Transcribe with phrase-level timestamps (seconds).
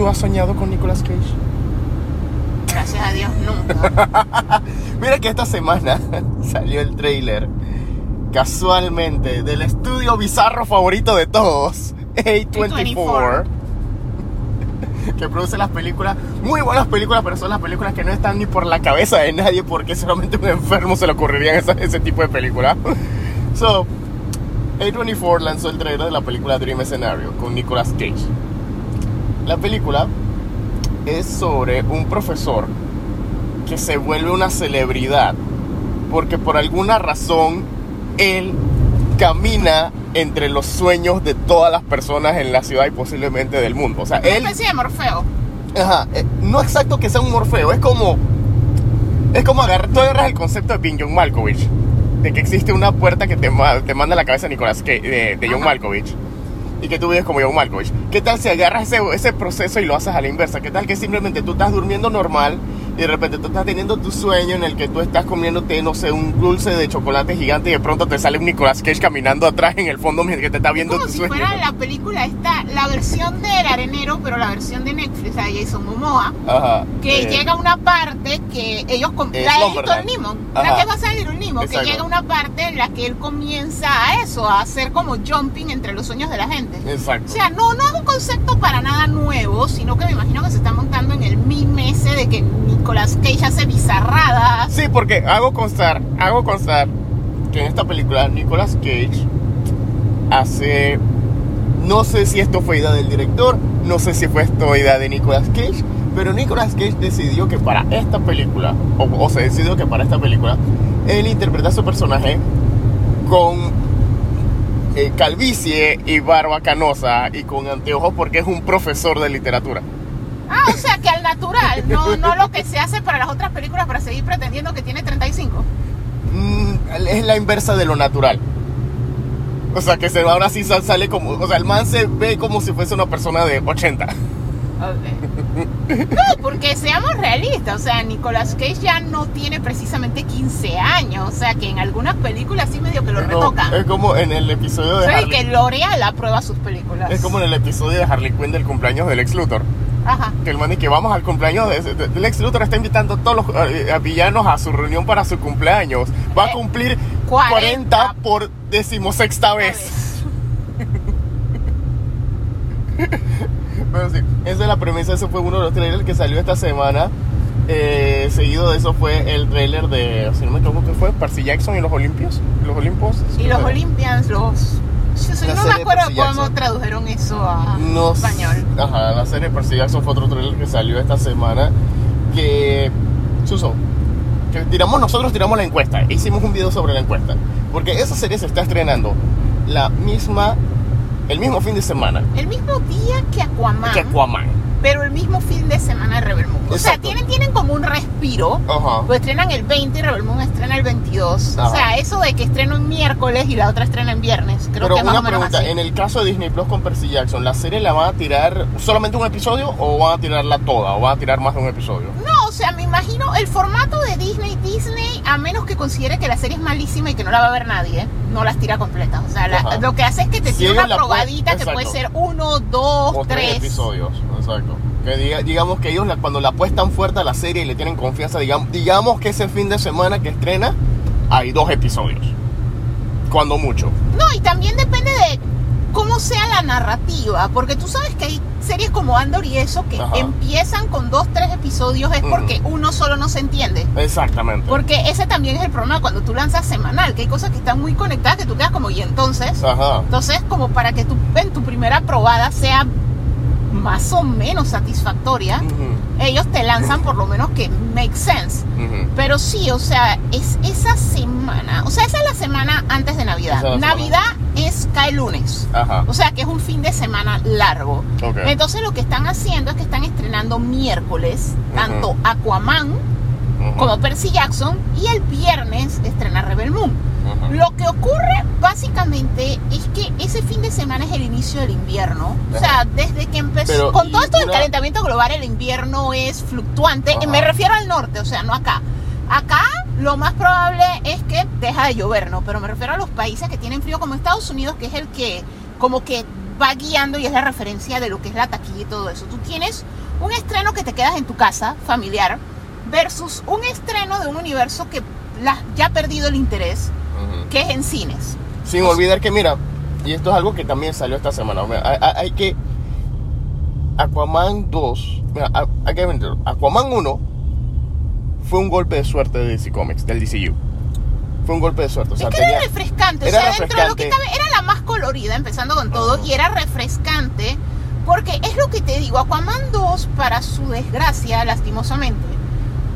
[0.00, 1.12] ¿Tú has soñado con Nicolas Cage?
[2.72, 4.62] Gracias a Dios, nunca.
[4.98, 6.00] Mira que esta semana
[6.50, 7.50] salió el trailer
[8.32, 13.44] casualmente del estudio bizarro favorito de todos, A24, A24.
[15.18, 18.46] que produce las películas, muy buenas películas, pero son las películas que no están ni
[18.46, 22.00] por la cabeza de nadie porque solamente a un enfermo se le ocurrirían esa- ese
[22.00, 22.74] tipo de películas.
[23.54, 23.84] So,
[24.78, 28.14] A24 lanzó el trailer de la película Dream Scenario con Nicolas Cage.
[29.50, 30.06] La película
[31.06, 32.68] es sobre un profesor
[33.68, 35.34] que se vuelve una celebridad
[36.08, 37.64] porque por alguna razón
[38.16, 38.52] él
[39.18, 44.02] camina entre los sueños de todas las personas en la ciudad y posiblemente del mundo.
[44.02, 45.24] O sea, Una él, especie de Morfeo.
[45.76, 48.18] ajá, eh, no exacto que sea un morfeo, es como,
[49.34, 51.66] es como agarrar, tú agarras el concepto de Pin John Malkovich,
[52.22, 53.50] de que existe una puerta que te,
[53.84, 55.64] te manda a la cabeza de Nicolás, que, de, de John.
[55.64, 56.14] Malkovich.
[56.82, 57.92] Y que tú vives como John Malkovich.
[58.10, 60.60] ¿Qué tal si agarras ese, ese proceso y lo haces a la inversa?
[60.60, 62.58] ¿Qué tal que simplemente tú estás durmiendo normal
[63.00, 65.94] y de repente tú estás teniendo tu sueño en el que tú estás comiéndote, no
[65.94, 69.46] sé, un dulce de chocolate gigante y de pronto te sale un Nicolas Cage caminando
[69.46, 71.32] atrás en el fondo mientras que te está viendo Como tu si sueño?
[71.34, 75.86] fuera la película esta, la versión del arenero, pero la versión de Netflix, a Jason
[75.86, 76.84] Momoa, Ajá.
[77.00, 79.12] que eh, llega a una parte que ellos...
[79.32, 79.70] Es La de.
[79.70, 80.70] Little Nemo, Ajá.
[80.70, 81.88] la que va a salir un Nemo, que Exacto.
[81.88, 85.70] llega a una parte en la que él comienza a eso, a hacer como jumping
[85.70, 86.76] entre los sueños de la gente.
[86.86, 87.30] Exacto.
[87.30, 90.50] O sea, no, no es un concepto para nada nuevo, sino que me imagino que
[90.50, 94.72] se está montando en el meme ese de que Nicolas Cage hace bizarradas.
[94.72, 96.88] Sí, porque hago constar, hago constar
[97.52, 99.26] que en esta película Nicolas Cage
[100.30, 100.98] hace,
[101.86, 105.08] no sé si esto fue idea del director, no sé si fue esto idea de
[105.08, 105.84] Nicolas Cage,
[106.16, 110.18] pero Nicolas Cage decidió que para esta película, o, o se decidió que para esta
[110.18, 110.56] película,
[111.06, 112.38] él interpreta a su personaje
[113.28, 113.70] con
[114.96, 119.80] eh, calvicie y barba canosa y con anteojos porque es un profesor de literatura.
[120.50, 123.50] Ah, o sea que al natural, no, no lo que se hace para las otras
[123.52, 125.64] películas para seguir pretendiendo que tiene 35.
[126.32, 126.74] Mm,
[127.08, 128.38] es la inversa de lo natural.
[129.74, 131.30] O sea, que se ahora sí sal- sale como.
[131.30, 134.06] O sea, el man se ve como si fuese una persona de 80.
[135.88, 141.32] No, porque seamos realistas, o sea, Nicolas Cage ya no tiene precisamente 15 años, o
[141.32, 143.74] sea que en algunas películas sí medio que lo como- retocan.
[143.74, 145.30] Es como en el episodio de Soy Harley.
[145.30, 147.10] que L'Oreal aprueba sus películas.
[147.10, 149.62] Es como en el episodio de Harley Quinn del cumpleaños del ex Luthor.
[150.04, 150.32] Ajá.
[150.44, 153.14] Que el man dice que vamos al cumpleaños de, de- del ex Luthor está invitando
[153.14, 156.08] a todos los eh, a villanos a su reunión para su cumpleaños.
[156.36, 157.50] Va a Eh, cumplir 40.
[157.50, 160.22] 40 por decimosexta vez.
[162.96, 166.56] Pero sí, esa es la premisa, ese fue uno de los trailers que salió esta
[166.56, 167.08] semana.
[167.68, 171.12] Eh, seguido de eso fue el trailer de, si no me equivoco, ¿qué fue?
[171.12, 172.40] Percy Jackson y los Olimpios.
[172.66, 173.16] Los Olimpos.
[173.38, 174.80] Y los Olympians, los...
[175.28, 176.54] Yo soy- La no serie me acuerdo Percy cómo Jackson.
[176.54, 178.64] tradujeron eso a No español.
[178.78, 181.70] Ajá, la serie Percy Jackson fue otro trailer que salió esta semana.
[182.34, 182.90] Que.
[183.44, 183.74] Suso.
[184.52, 186.02] Que tiramos, nosotros tiramos la encuesta.
[186.08, 187.36] Hicimos un video sobre la encuesta.
[187.72, 189.14] Porque esa serie se está estrenando
[189.66, 190.56] la misma.
[191.28, 194.46] El mismo fin de semana El mismo día que Aquaman, que Aquaman.
[194.82, 196.60] Pero el mismo fin de semana de Rebel Moon.
[196.70, 198.60] O sea, tienen, tienen como un respiro.
[198.68, 199.02] Ajá.
[199.06, 201.58] Pues estrenan el 20 y Rebel Moon estrena el 22.
[201.58, 201.68] Ajá.
[201.68, 204.68] O sea, eso de que estreno en miércoles y la otra estrena en viernes.
[204.72, 205.68] Creo Pero que más una o menos pregunta, así.
[205.70, 208.66] en el caso de Disney Plus con Percy Jackson, ¿la serie la van a tirar
[208.78, 210.92] solamente un episodio o van a tirarla toda?
[210.94, 212.08] ¿O van a tirar más de un episodio?
[212.60, 216.36] O sea, me imagino el formato de Disney, Disney, a menos que considere que la
[216.36, 219.22] serie es malísima y que no la va a ver nadie, no las tira completas.
[219.26, 221.86] O sea, la- lo que hace es que te Si tira una probadita que puede
[221.86, 223.56] ser uno, dos, O tres tres.
[223.64, 224.76] episodios, exacto.
[225.06, 227.74] Que diga- digamos que ellos la- cuando la apuestan fuerte a la serie y le
[227.76, 230.74] tienen confianza, digamos, digamos que ese fin de semana que estrena
[231.30, 232.20] hay dos episodios.
[233.30, 233.90] Cuando mucho.
[234.18, 235.40] No, y también depende de
[235.92, 240.00] cómo sea la narrativa, porque tú sabes que hay series como Andor y eso que
[240.00, 240.16] Ajá.
[240.16, 242.30] empiezan con dos, tres episodios es Mm.
[242.30, 243.86] porque uno solo no se entiende.
[243.96, 244.66] Exactamente.
[244.68, 247.80] Porque ese también es el problema cuando tú lanzas semanal, que hay cosas que están
[247.80, 250.00] muy conectadas que tú quedas como, y entonces, Ajá.
[250.00, 252.86] entonces como para que tú en tu primera probada sea
[253.72, 258.64] más o menos satisfactoria, Ujú, ellos te lanzan por lo menos que make sense.
[258.76, 259.08] ujú.
[259.16, 263.24] Pero sí, o sea, es esa semana, o sea, esa es la semana antes de
[263.24, 263.64] Navidad.
[263.64, 265.68] Es Navidad es cae lunes.
[265.72, 266.04] Ajá.
[266.06, 268.04] O sea, que es un fin de semana largo.
[268.22, 268.36] Ok.
[268.46, 272.16] Entonces lo que están haciendo es que están estrenando miércoles tanto.
[272.24, 272.92] Aquaman
[273.76, 277.09] como Percy Jackson y el viernes estrena Rebel Moon.
[277.50, 282.36] Lo que ocurre básicamente es que ese fin de semana es el inicio del invierno.
[282.54, 283.72] O sea, desde que empezó...
[283.72, 287.12] Pero, con todo esto del una- calentamiento global, el invierno es fluctuante.
[287.16, 287.26] Ajá.
[287.26, 288.80] Me refiero al norte, o sea, no acá.
[289.28, 289.62] Acá
[289.98, 292.42] lo más probable es que deja de llover, ¿no?
[292.42, 295.06] Pero me refiero a los países que tienen frío como Estados Unidos, que es el
[295.08, 295.44] que
[295.78, 296.24] como que
[296.60, 299.24] va guiando y es la referencia de lo que es la taquilla y todo eso.
[299.26, 299.84] Tú tienes
[300.20, 302.38] un estreno que te quedas en tu casa, familiar,
[302.90, 305.02] versus un estreno de un universo que
[305.42, 306.90] la- ya ha perdido el interés,
[307.50, 308.36] Que es en cines.
[308.64, 309.56] Sin olvidar que, mira,
[310.04, 311.62] y esto es algo que también salió esta semana.
[311.64, 311.82] mira,
[312.16, 312.54] hay, que.
[313.96, 315.22] Aquaman 2.
[315.34, 315.50] Mira,
[315.84, 316.38] hay- que entenderlo.
[316.44, 317.20] Aquaman 1
[318.48, 320.54] fue un golpe de suerte de DC Comics, del DCU.
[321.46, 322.14] Fue un golpe de suerte.
[322.14, 324.30] O sea, es que tenía- era refrescante, era o sea, dentro de lo que refrescante.
[324.32, 327.58] cabe, era la más colorida, empezando con todo, y era refrescante,
[328.06, 332.20] porque es lo que te digo, Aquaman 2, para su desgracia, lastimosamente,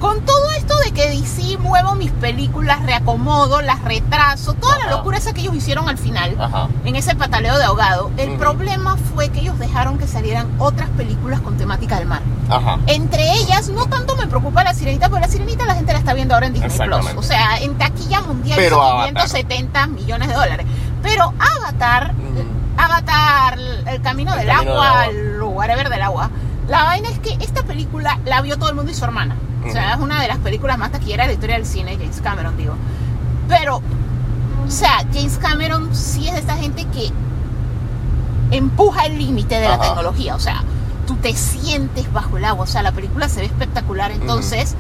[0.01, 4.97] con todo esto de que DC muevo mis películas, reacomodo, las retraso, toda la Ajá.
[4.97, 6.69] locura esa que ellos hicieron al final, Ajá.
[6.85, 11.41] en ese pataleo de ahogado, el problema fue que ellos dejaron que salieran otras películas
[11.41, 12.21] con temática del mar.
[12.51, 12.79] Ajá.
[12.87, 16.13] Entre ellas, no tanto me preocupa la sirenita, porque la sirenita la gente la está
[16.15, 17.07] viendo ahora en Disney Plus.
[17.17, 19.07] O sea, en taquilla mundial Pero Avatar.
[19.15, 20.67] 570 millones de dólares.
[21.03, 22.45] Pero Avatar, Ujú.
[22.77, 25.07] Avatar, el camino El del camino del agua, agua.
[25.07, 26.31] el whatever del agua.
[26.69, 29.37] La vaina es que esta película la vio todo el mundo y su hermana.
[29.67, 32.21] O sea, es una de las películas más taquilleras de la historia del cine, James
[32.23, 32.75] Cameron, digo.
[33.49, 33.77] Pero,
[34.67, 37.11] o sea, James Cameron sí es de esta gente que
[38.51, 40.35] empuja el límite de la tecnología.
[40.35, 40.63] O sea,
[41.07, 42.65] tú te sientes bajo el agua.
[42.65, 44.11] O sea, la película se ve espectacular.
[44.11, 44.75] Entonces,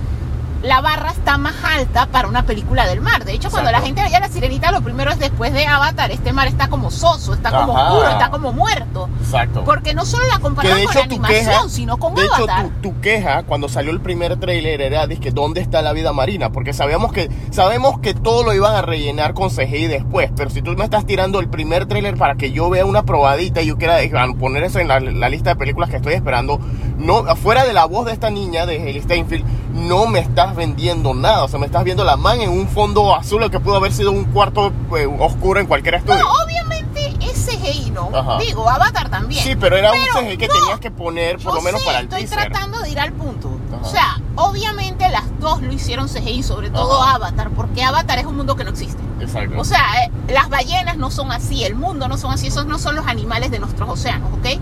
[0.64, 3.24] la barra está más alta para una película del mar.
[3.24, 6.32] De hecho, cuando la gente veía la sirenita, lo primero es después de Avatar, este
[6.32, 7.92] mar está como soso, está como Ajá.
[7.92, 9.08] oscuro, está como muerto.
[9.20, 9.64] Exacto.
[9.64, 12.34] Porque no solo la compararon de con hecho la animación, queja, sino con de hecho
[12.34, 12.68] Avatar.
[12.82, 16.50] tu, tu queja cuando salió el primer tráiler era que dónde está la vida marina,
[16.50, 20.62] porque sabíamos que sabemos que todo lo iban a rellenar con CGI después, pero si
[20.62, 23.76] tú me estás tirando el primer tráiler para que yo vea una probadita y yo
[23.76, 26.58] quiera eh, poner eso en la, la lista de películas que estoy esperando,
[26.98, 29.44] no afuera de la voz de esta niña de Haley Steinfeld,
[29.74, 33.14] no me estás vendiendo nada, o sea, me estás viendo la man en un fondo
[33.14, 36.18] azul que pudo haber sido un cuarto eh, oscuro en cualquier estudio.
[36.20, 38.10] No, obviamente es CGI, ¿no?
[38.14, 38.38] Ajá.
[38.38, 39.42] Digo, Avatar también.
[39.42, 41.86] Sí, pero era Pero un CGI que no, tenías que poner por lo menos sé,
[41.86, 42.50] para el estoy teaser.
[42.50, 43.50] tratando de ir al punto.
[43.72, 43.82] Ajá.
[43.86, 47.14] O sea, obviamente las dos lo hicieron CGI, sobre todo Ajá.
[47.16, 49.02] Avatar, porque Avatar es un mundo que no existe.
[49.20, 49.58] Exacto.
[49.58, 52.78] O sea, eh, las ballenas no son así, el mundo no son así, esos no
[52.78, 54.60] son los animales de nuestros océanos, ¿ok?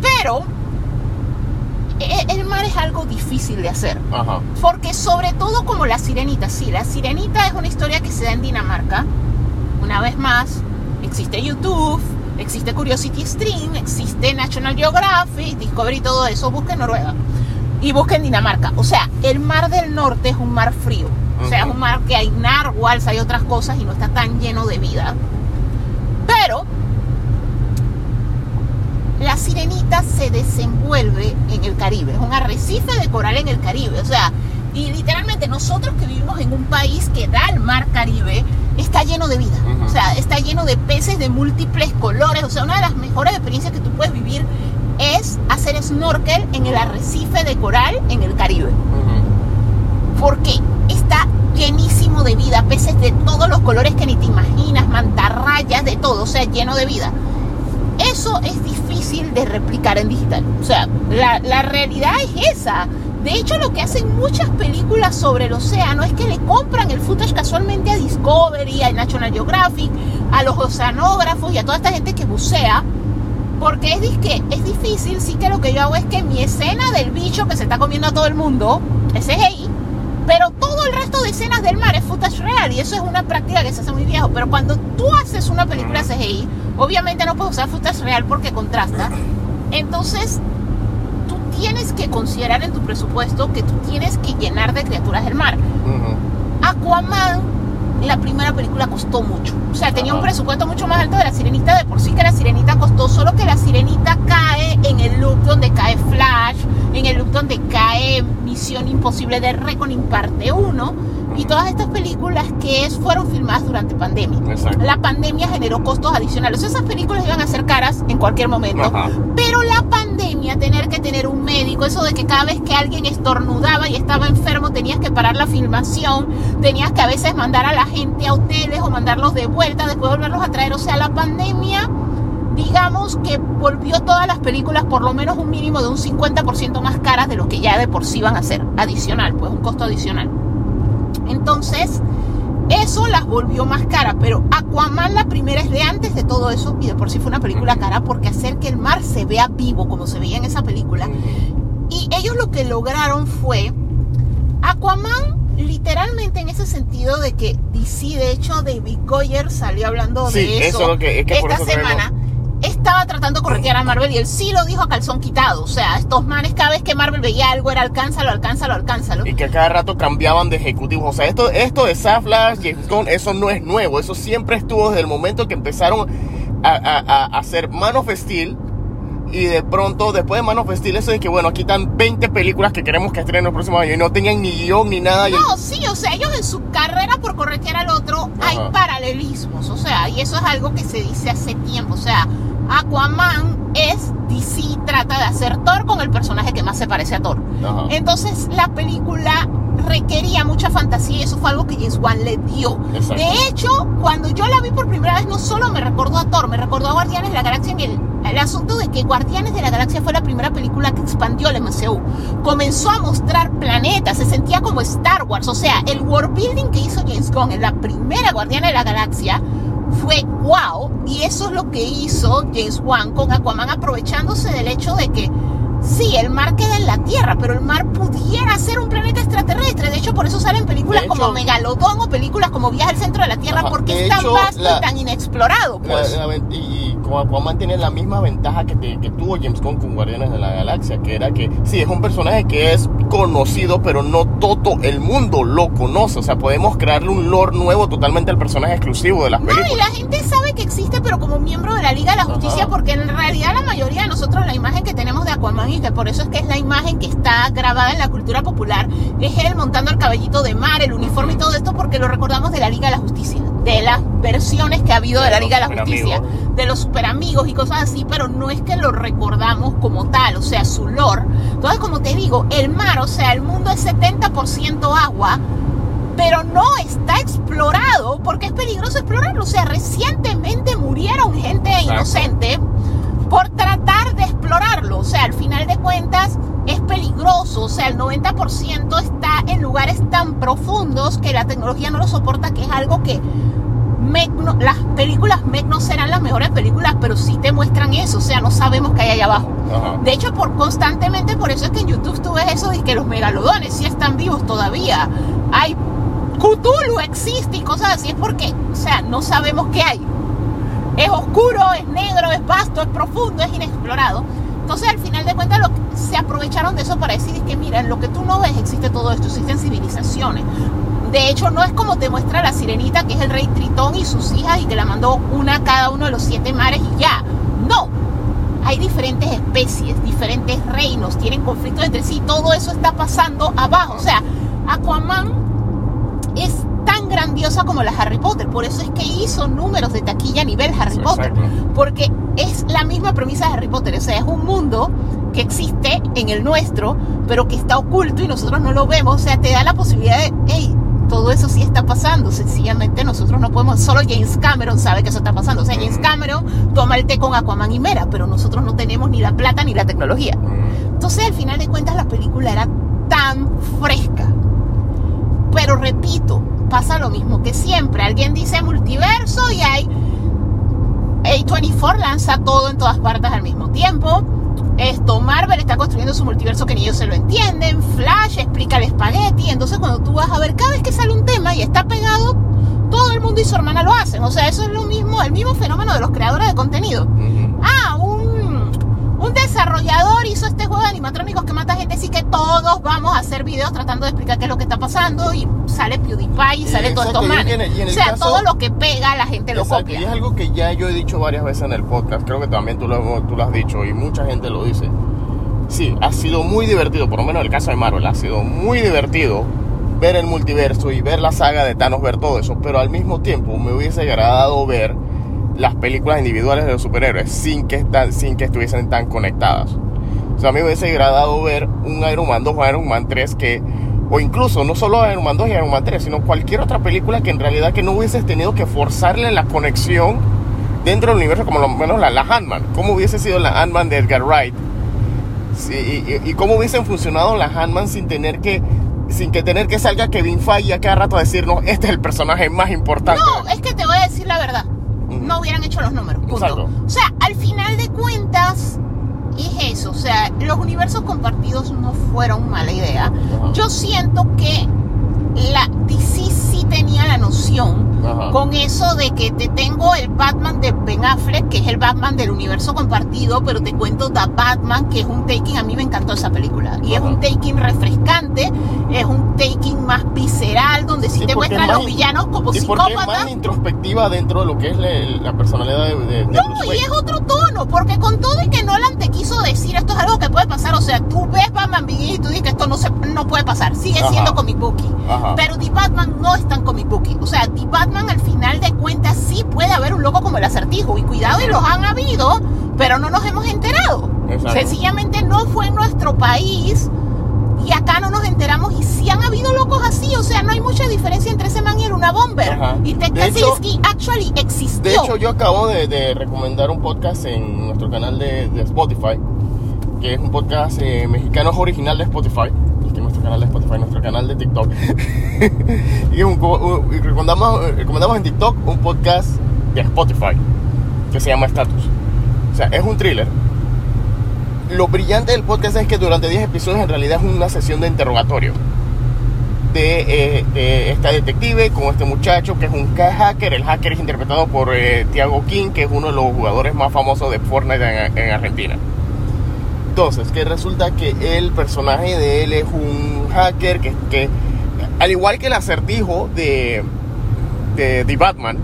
[0.00, 0.44] Pero
[2.28, 3.98] el mar es algo difícil de hacer.
[4.12, 4.40] Ajá.
[4.60, 8.32] Porque sobre todo como la sirenita, sí, la sirenita es una historia que se da
[8.32, 9.04] en Dinamarca.
[9.82, 10.60] Una vez más,
[11.02, 12.00] existe YouTube,
[12.38, 16.50] existe Curiosity Stream, existe National Geographic, Discovery todo eso.
[16.50, 17.14] Busquen Noruega
[17.82, 18.72] y busquen Dinamarca.
[18.76, 21.08] O sea, el mar del norte es un mar frío.
[21.42, 24.40] O sea, es un mar que hay narwhals, hay otras cosas y no está tan
[24.40, 25.14] lleno de vida.
[26.26, 26.64] Pero
[29.22, 34.00] la sirenita se desenvuelve en el Caribe, es un arrecife de coral en el Caribe,
[34.00, 34.32] o sea,
[34.74, 38.44] y literalmente nosotros que vivimos en un país que da al mar Caribe,
[38.78, 42.64] está lleno de vida, o sea, está lleno de peces de múltiples colores, o sea,
[42.64, 44.44] una de las mejores experiencias que tú puedes vivir
[44.98, 48.70] es hacer snorkel en el arrecife de coral en el Caribe.
[50.20, 55.84] Porque está llenísimo de vida, peces de todos los colores que ni te imaginas, mantarrayas,
[55.84, 57.12] de todo, o sea, lleno de vida.
[58.10, 60.44] Eso es difícil de replicar en digital.
[60.60, 62.88] O sea, la, la realidad es esa.
[63.22, 67.00] De hecho, lo que hacen muchas películas sobre el océano es que le compran el
[67.00, 69.90] footage casualmente a Discovery, a National Geographic,
[70.32, 72.82] a los oceanógrafos y a toda esta gente que bucea.
[73.60, 76.90] Porque es, disque, es difícil, sí que lo que yo hago es que mi escena
[76.90, 78.80] del bicho que se está comiendo a todo el mundo
[79.14, 79.68] es CGI,
[80.26, 83.22] pero todo el resto de escenas del mar es footage real y eso es una
[83.22, 84.30] práctica que se hace muy viejo.
[84.30, 89.10] Pero cuando tú haces una película CGI, obviamente no puedes usar footage real porque contrasta.
[89.70, 90.40] Entonces,
[91.28, 95.34] tú tienes que considerar en tu presupuesto que tú tienes que llenar de criaturas del
[95.34, 95.56] mar.
[95.56, 96.16] Ujú.
[96.62, 97.40] Aquaman,
[98.04, 99.54] la primera película costó mucho.
[99.70, 100.28] O sea, tenía un Ajá.
[100.28, 101.78] presupuesto mucho más alto de la sirenita.
[101.78, 105.42] De por sí que la sirenita costó, solo que la sirenita cae en el loop
[105.44, 106.56] donde cae Flash,
[106.94, 110.94] en el loop donde cae Misión Imposible de Reckoning parte 1
[111.36, 114.38] y todas estas películas que fueron filmadas durante pandemia.
[114.50, 114.84] Exacto.
[114.84, 116.62] La pandemia generó costos adicionales.
[116.62, 118.82] Esas películas iban a ser caras en cualquier momento.
[118.82, 119.10] Ajá.
[119.36, 120.56] Pero la pandemia
[121.72, 125.36] dramático, eso de que cada vez que alguien estornudaba y estaba enfermo tenías que parar
[125.36, 126.28] la filmación,
[126.60, 130.10] tenías que a veces mandar a la gente a hoteles o mandarlos de vuelta, después
[130.10, 130.72] volverlos a traer.
[130.72, 131.88] O sea, la pandemia,
[132.54, 136.98] digamos que volvió todas las películas por lo menos un mínimo de un 50% más
[137.00, 139.84] caras de lo que ya de por sí van a ser, adicional, pues un costo
[139.84, 140.30] adicional.
[141.32, 142.00] Entonces,
[142.70, 146.76] eso las volvió más cara, pero Aquaman la primera es de antes de todo eso
[146.80, 149.48] y de por sí fue una película cara porque hacer que el mar se vea
[149.48, 151.08] vivo como se veía en esa película.
[151.90, 153.72] Y ellos lo que lograron fue
[154.62, 160.38] Aquaman literalmente en ese sentido de que DC, de hecho David Goyer salió hablando Sí,
[160.38, 162.12] de eso, eso es que- es que por esta traigo- semana.
[162.62, 165.62] Estaba tratando de corretear a Marvel y él sí lo dijo a calzón quitado.
[165.64, 169.26] O sea, estos manes cada vez que Marvel veía algo era alcánzalo, alcánzalo, alcánzalo.
[169.26, 171.10] Y que a cada rato cambiaban de ejecutivos.
[171.10, 173.98] O sea, esto, esto de Saflash, James Gunn, eso no es nuevo.
[174.00, 176.08] Eso siempre estuvo desde el momento que empezaron
[176.62, 178.56] a, a- a- hacer Man of Steel.
[179.32, 182.28] Y de pronto, después de Man of Steel, eso de que, bueno, aquí están 20
[182.28, 183.94] películas que queremos que estrenen el próximo año.
[183.94, 185.28] Y no tenían ni guion ni nada.
[185.30, 188.70] y- No, sí, o sea, ellos en su carrera por corretear al otro hay Ajá.
[188.72, 192.26] paralelismos, o sea, y eso es algo que se dice hace tiempo, o sea,
[192.68, 197.20] Aquaman es DC trata de hacer Thor con el personaje que más se parece a
[197.20, 197.38] Thor.
[197.64, 197.86] Ajá.
[197.90, 199.48] Entonces, la película
[199.86, 202.78] requería mucha fantasía y eso fue algo que James Wan le dio.
[202.94, 203.14] Exacto.
[203.14, 203.68] De hecho,
[204.00, 206.88] cuando yo la vi por primera vez, no solo me recordó a Thor, me recordó
[206.88, 210.02] a Guardianes de la Galaxia en el, el asunto de que Guardianes de la Galaxia
[210.02, 212.00] fue la primera película que expandió el MCU.
[212.42, 215.48] Comenzó a mostrar planetas, se sentía como Star Wars.
[215.48, 218.84] O sea, el world building que hizo James Gunn en la primera Guardiana de la
[218.84, 219.42] Galaxia
[219.92, 220.90] fue wow.
[221.06, 225.30] Y eso es lo que hizo James Wan con Aquaman, aprovechándose del hecho de que
[225.82, 229.90] sí, el mar queda en la Tierra, pero el mar pudiera ser un planeta extraterrestre.
[229.90, 233.22] De hecho, por eso salen películas hecho- como Megalodón o películas como Viaje al centro
[233.22, 235.78] de la Tierra, Ajá, porque es tan hecho, vasto la- y tan inexplorado.
[235.80, 236.16] Pues.
[236.16, 239.76] la y, y como Aquaman tiene la misma ventaja que, te- que tuvo James Gunn
[239.76, 243.82] con Guardianes de la Galaxia, que era que sí, es un personaje que es conocido,
[243.82, 246.18] pero no todo el mundo lo conoce.
[246.18, 249.54] O sea, podemos crearle un lore nuevo totalmente al personaje exclusivo de las No, y
[249.56, 249.88] películas.
[249.88, 252.68] la gente sabe que existe, pero como miembro de la Liga de la Justicia, Ajá.
[252.70, 256.22] porque en realidad la mayoría de nosotros la imagen que tenemos de Aquaman por eso
[256.22, 258.88] es que es la imagen que está grabada en la cultura popular,
[259.20, 262.52] es él montando el cabellito de mar, el uniforme y todo esto, porque lo recordamos
[262.52, 265.40] de la Liga de la Justicia, de las versiones que ha habido de, De la
[265.40, 266.22] Liga de la Justicia,
[266.54, 270.42] de los superamigos y cosas así, pero no es que lo recordamos como tal, o
[270.42, 271.22] sea, su lore.
[271.52, 275.38] Entonces, como te digo, el mar, o sea, el mundo es 70% agua,
[276.16, 279.42] pero no está explorado porque es peligroso explorarlo.
[279.44, 281.92] O sea, recientemente murieron gente Exacto.
[281.94, 282.58] inocente
[283.32, 284.98] por tratar de explorarlo.
[284.98, 287.62] O sea, al final de cuentas es peligroso.
[287.62, 292.52] O sea, el 90% está en lugares tan profundos que la tecnología no lo soporta,
[292.52, 293.22] que es algo que
[294.36, 298.18] no- las películas Meg no serán las mejores películas, pero sí te muestran eso.
[298.18, 299.48] O sea, no sabemos qué hay allá abajo.
[299.74, 299.96] Ajá.
[300.04, 302.94] De hecho, por constantemente, por eso es que en YouTube tú ves eso de que
[302.94, 305.08] los megalodones sí están vivos todavía.
[305.52, 305.74] Hay
[306.38, 310.00] Cthulhu existe y cosas así, es porque, o sea, no sabemos qué hay.
[310.96, 314.24] Es oscuro, es negro, es vasto, es profundo, es inexplorado.
[314.60, 315.60] Entonces, al final de cuentas,
[315.94, 319.10] se aprovecharon de eso para decir que, mira, lo que tú no ves existe todo
[319.12, 320.44] esto, existen civilizaciones.
[321.10, 324.04] De hecho, no es como te muestra la sirenita, que es el rey Tritón y
[324.04, 327.00] sus hijas, y que la mandó una a cada uno de los siete mares y
[327.00, 327.22] ya.
[327.68, 327.88] No,
[328.64, 333.94] hay diferentes especies, diferentes reinos, tienen conflictos entre sí, todo eso está pasando abajo.
[333.94, 334.22] O sea,
[334.66, 335.32] Aquaman
[336.36, 340.42] es tan grandiosa como la Harry Potter, por eso es que hizo números de taquilla
[340.42, 341.72] a nivel Harry Potter, Exacto.
[341.74, 344.90] porque es la misma premisa de Harry Potter, o sea, es un mundo
[345.32, 346.96] que existe en el nuestro,
[347.26, 350.18] pero que está oculto y nosotros no lo vemos, o sea, te da la posibilidad
[350.18, 350.74] de, hey,
[351.08, 355.18] todo eso sí está pasando, sencillamente nosotros no podemos, solo James Cameron sabe que eso
[355.18, 358.64] está pasando, o sea, James Cameron toma el té con Aquaman y Mera, pero nosotros
[358.64, 360.38] no tenemos ni la plata ni la tecnología.
[360.86, 362.66] Entonces, al final de cuentas, la película era
[363.08, 364.26] tan fresca.
[365.52, 368.02] Pero repito, pasa lo mismo que siempre.
[368.02, 369.88] Alguien dice multiverso y hay
[371.24, 374.22] A24 lanza todo en todas partes al mismo tiempo.
[374.78, 377.82] Esto, Marvel está construyendo su multiverso que ni ellos se lo entienden.
[377.82, 379.50] Flash explica el espagueti.
[379.50, 382.36] Entonces, cuando tú vas a ver, cada vez que sale un tema y está pegado,
[382.90, 384.22] todo el mundo y su hermana lo hacen.
[384.24, 387.06] O sea, eso es lo mismo, el mismo fenómeno de los creadores de contenido.
[387.62, 387.96] Ah,
[389.26, 393.20] un, desarrollador hizo este juego de animatrónicos que mata gente, así que todos vamos a
[393.20, 396.66] hacer videos tratando de explicar qué es lo que está pasando y sale PewDiePie y
[396.66, 399.90] sale todo esto en O sea, caso- todo lo que pega la gente lo Exacto,
[399.90, 400.12] y es copia.
[400.12, 402.88] algo que ya yo he dicho varias veces en el podcast, creo que también tú
[402.88, 404.90] lo, tú lo has dicho y mucha gente lo dice.
[405.68, 408.42] Sí, ha sido muy divertido, por lo menos en el caso de Marvel, ha sido
[408.42, 409.44] muy divertido
[410.00, 413.20] ver el multiverso y ver la saga de Thanos, ver todo eso, pero al mismo
[413.20, 414.96] tiempo me hubiese agradado ver
[415.56, 419.76] las películas individuales de los superhéroes sin que, sin que estuviesen tan conectadas.
[420.36, 423.06] O sea, a mí me hubiese agradado ver un Iron Man 2 o Iron Man
[423.08, 423.62] 3 que,
[424.10, 427.20] o incluso no solo Iron Man 2 y Iron Man 3, sino cualquier otra película
[427.22, 430.18] que en realidad que no hubieses tenido que forzarle la conexión
[430.84, 432.62] dentro del universo, como lo menos la, la Ant-Man.
[432.74, 434.54] ¿Cómo hubiese sido la Ant-Man de Edgar Wright?
[435.56, 435.74] Sí,
[436.24, 438.62] y, y- cómo hubiesen funcionado las Ant-Man sin tener que
[439.08, 442.00] sin que tener que salga Kevin Feige a cada rato a decirnos este es el
[442.00, 443.20] personaje más importante.
[443.44, 444.64] No, es que te voy a decir la verdad.
[445.32, 446.22] No hubieran hecho los números.
[446.22, 446.36] Punto.
[446.46, 446.68] Exacto.
[446.86, 448.78] O sea, al final de cuentas,
[449.38, 449.90] es eso.
[449.90, 453.06] O sea, los universos compartidos no fueron mala idea.
[453.06, 453.52] Ajá.
[453.54, 454.68] Yo siento que
[455.52, 456.21] la DC
[456.72, 458.30] tenía la noción Ajá.
[458.30, 462.16] con eso de que te tengo el Batman de Ben Affleck, que es el Batman
[462.16, 465.82] del universo compartido, pero te cuento The Batman, que es un taking, a mí me
[465.82, 466.78] encantó esa película.
[466.82, 467.08] Y es Ajá.
[467.08, 468.50] un taking refrescante,
[468.90, 472.42] es un taking más visceral, donde sí, Sí, te muestran es los villanos como y
[472.42, 473.06] porque es psicópatas.
[473.06, 474.88] más introspectiva dentro de lo que es la,
[475.22, 478.62] la personalidad de, de- de No, y es otro tono, porque con todo y que
[478.64, 481.90] Nolan te quiso decir esto es algo que puede pasar, o sea, tú ves Batman
[481.90, 484.10] y tú dices que esto no, se, no puede pasar, sigue Ajá.
[484.10, 484.88] siendo comic booky.
[485.08, 485.34] Ajá.
[485.36, 487.16] Pero The Batman no es tan comic booky.
[487.20, 490.44] O sea, The Batman al final de cuentas sí puede haber un loco como el
[490.44, 490.98] acertijo.
[490.98, 492.40] Y cuidado, y los han habido,
[492.76, 494.10] pero no nos hemos enterado.
[494.28, 494.52] Exacto.
[494.58, 496.90] Sencillamente no fue en nuestro país.
[497.64, 500.60] Y acá no nos enteramos y sí han habido locos así, o sea, no hay
[500.60, 502.50] mucha diferencia entre ese man y el una bomber.
[502.50, 502.76] Ajá.
[502.82, 504.82] Y Ted Kaczynski actually existió.
[504.82, 509.16] De hecho, yo acabo de, de recomendar un podcast en nuestro canal de, de Spotify,
[510.02, 512.50] que es un podcast eh, mexicano original de Spotify,
[512.82, 514.68] que es nuestro canal de Spotify, nuestro canal de TikTok.
[516.12, 519.28] y un un- recomendamos, recomendamos en TikTok un podcast
[519.74, 520.36] de Spotify,
[521.12, 521.84] que se llama Status.
[522.52, 523.28] O sea, es un thriller.
[524.70, 527.86] Lo brillante del podcast es que durante 10 episodios en realidad es una sesión de
[527.88, 528.54] interrogatorio
[529.72, 530.00] de,
[530.38, 533.54] eh, de esta detective con este muchacho que es un hacker.
[533.54, 536.90] El hacker es interpretado por eh, Thiago King, que es uno de los jugadores más
[536.92, 538.76] famosos de Fortnite en, en Argentina.
[539.92, 544.30] Entonces, que resulta que el personaje de él es un hacker que, que
[544.98, 546.82] al igual que el acertijo de,
[547.76, 548.56] de, Batman,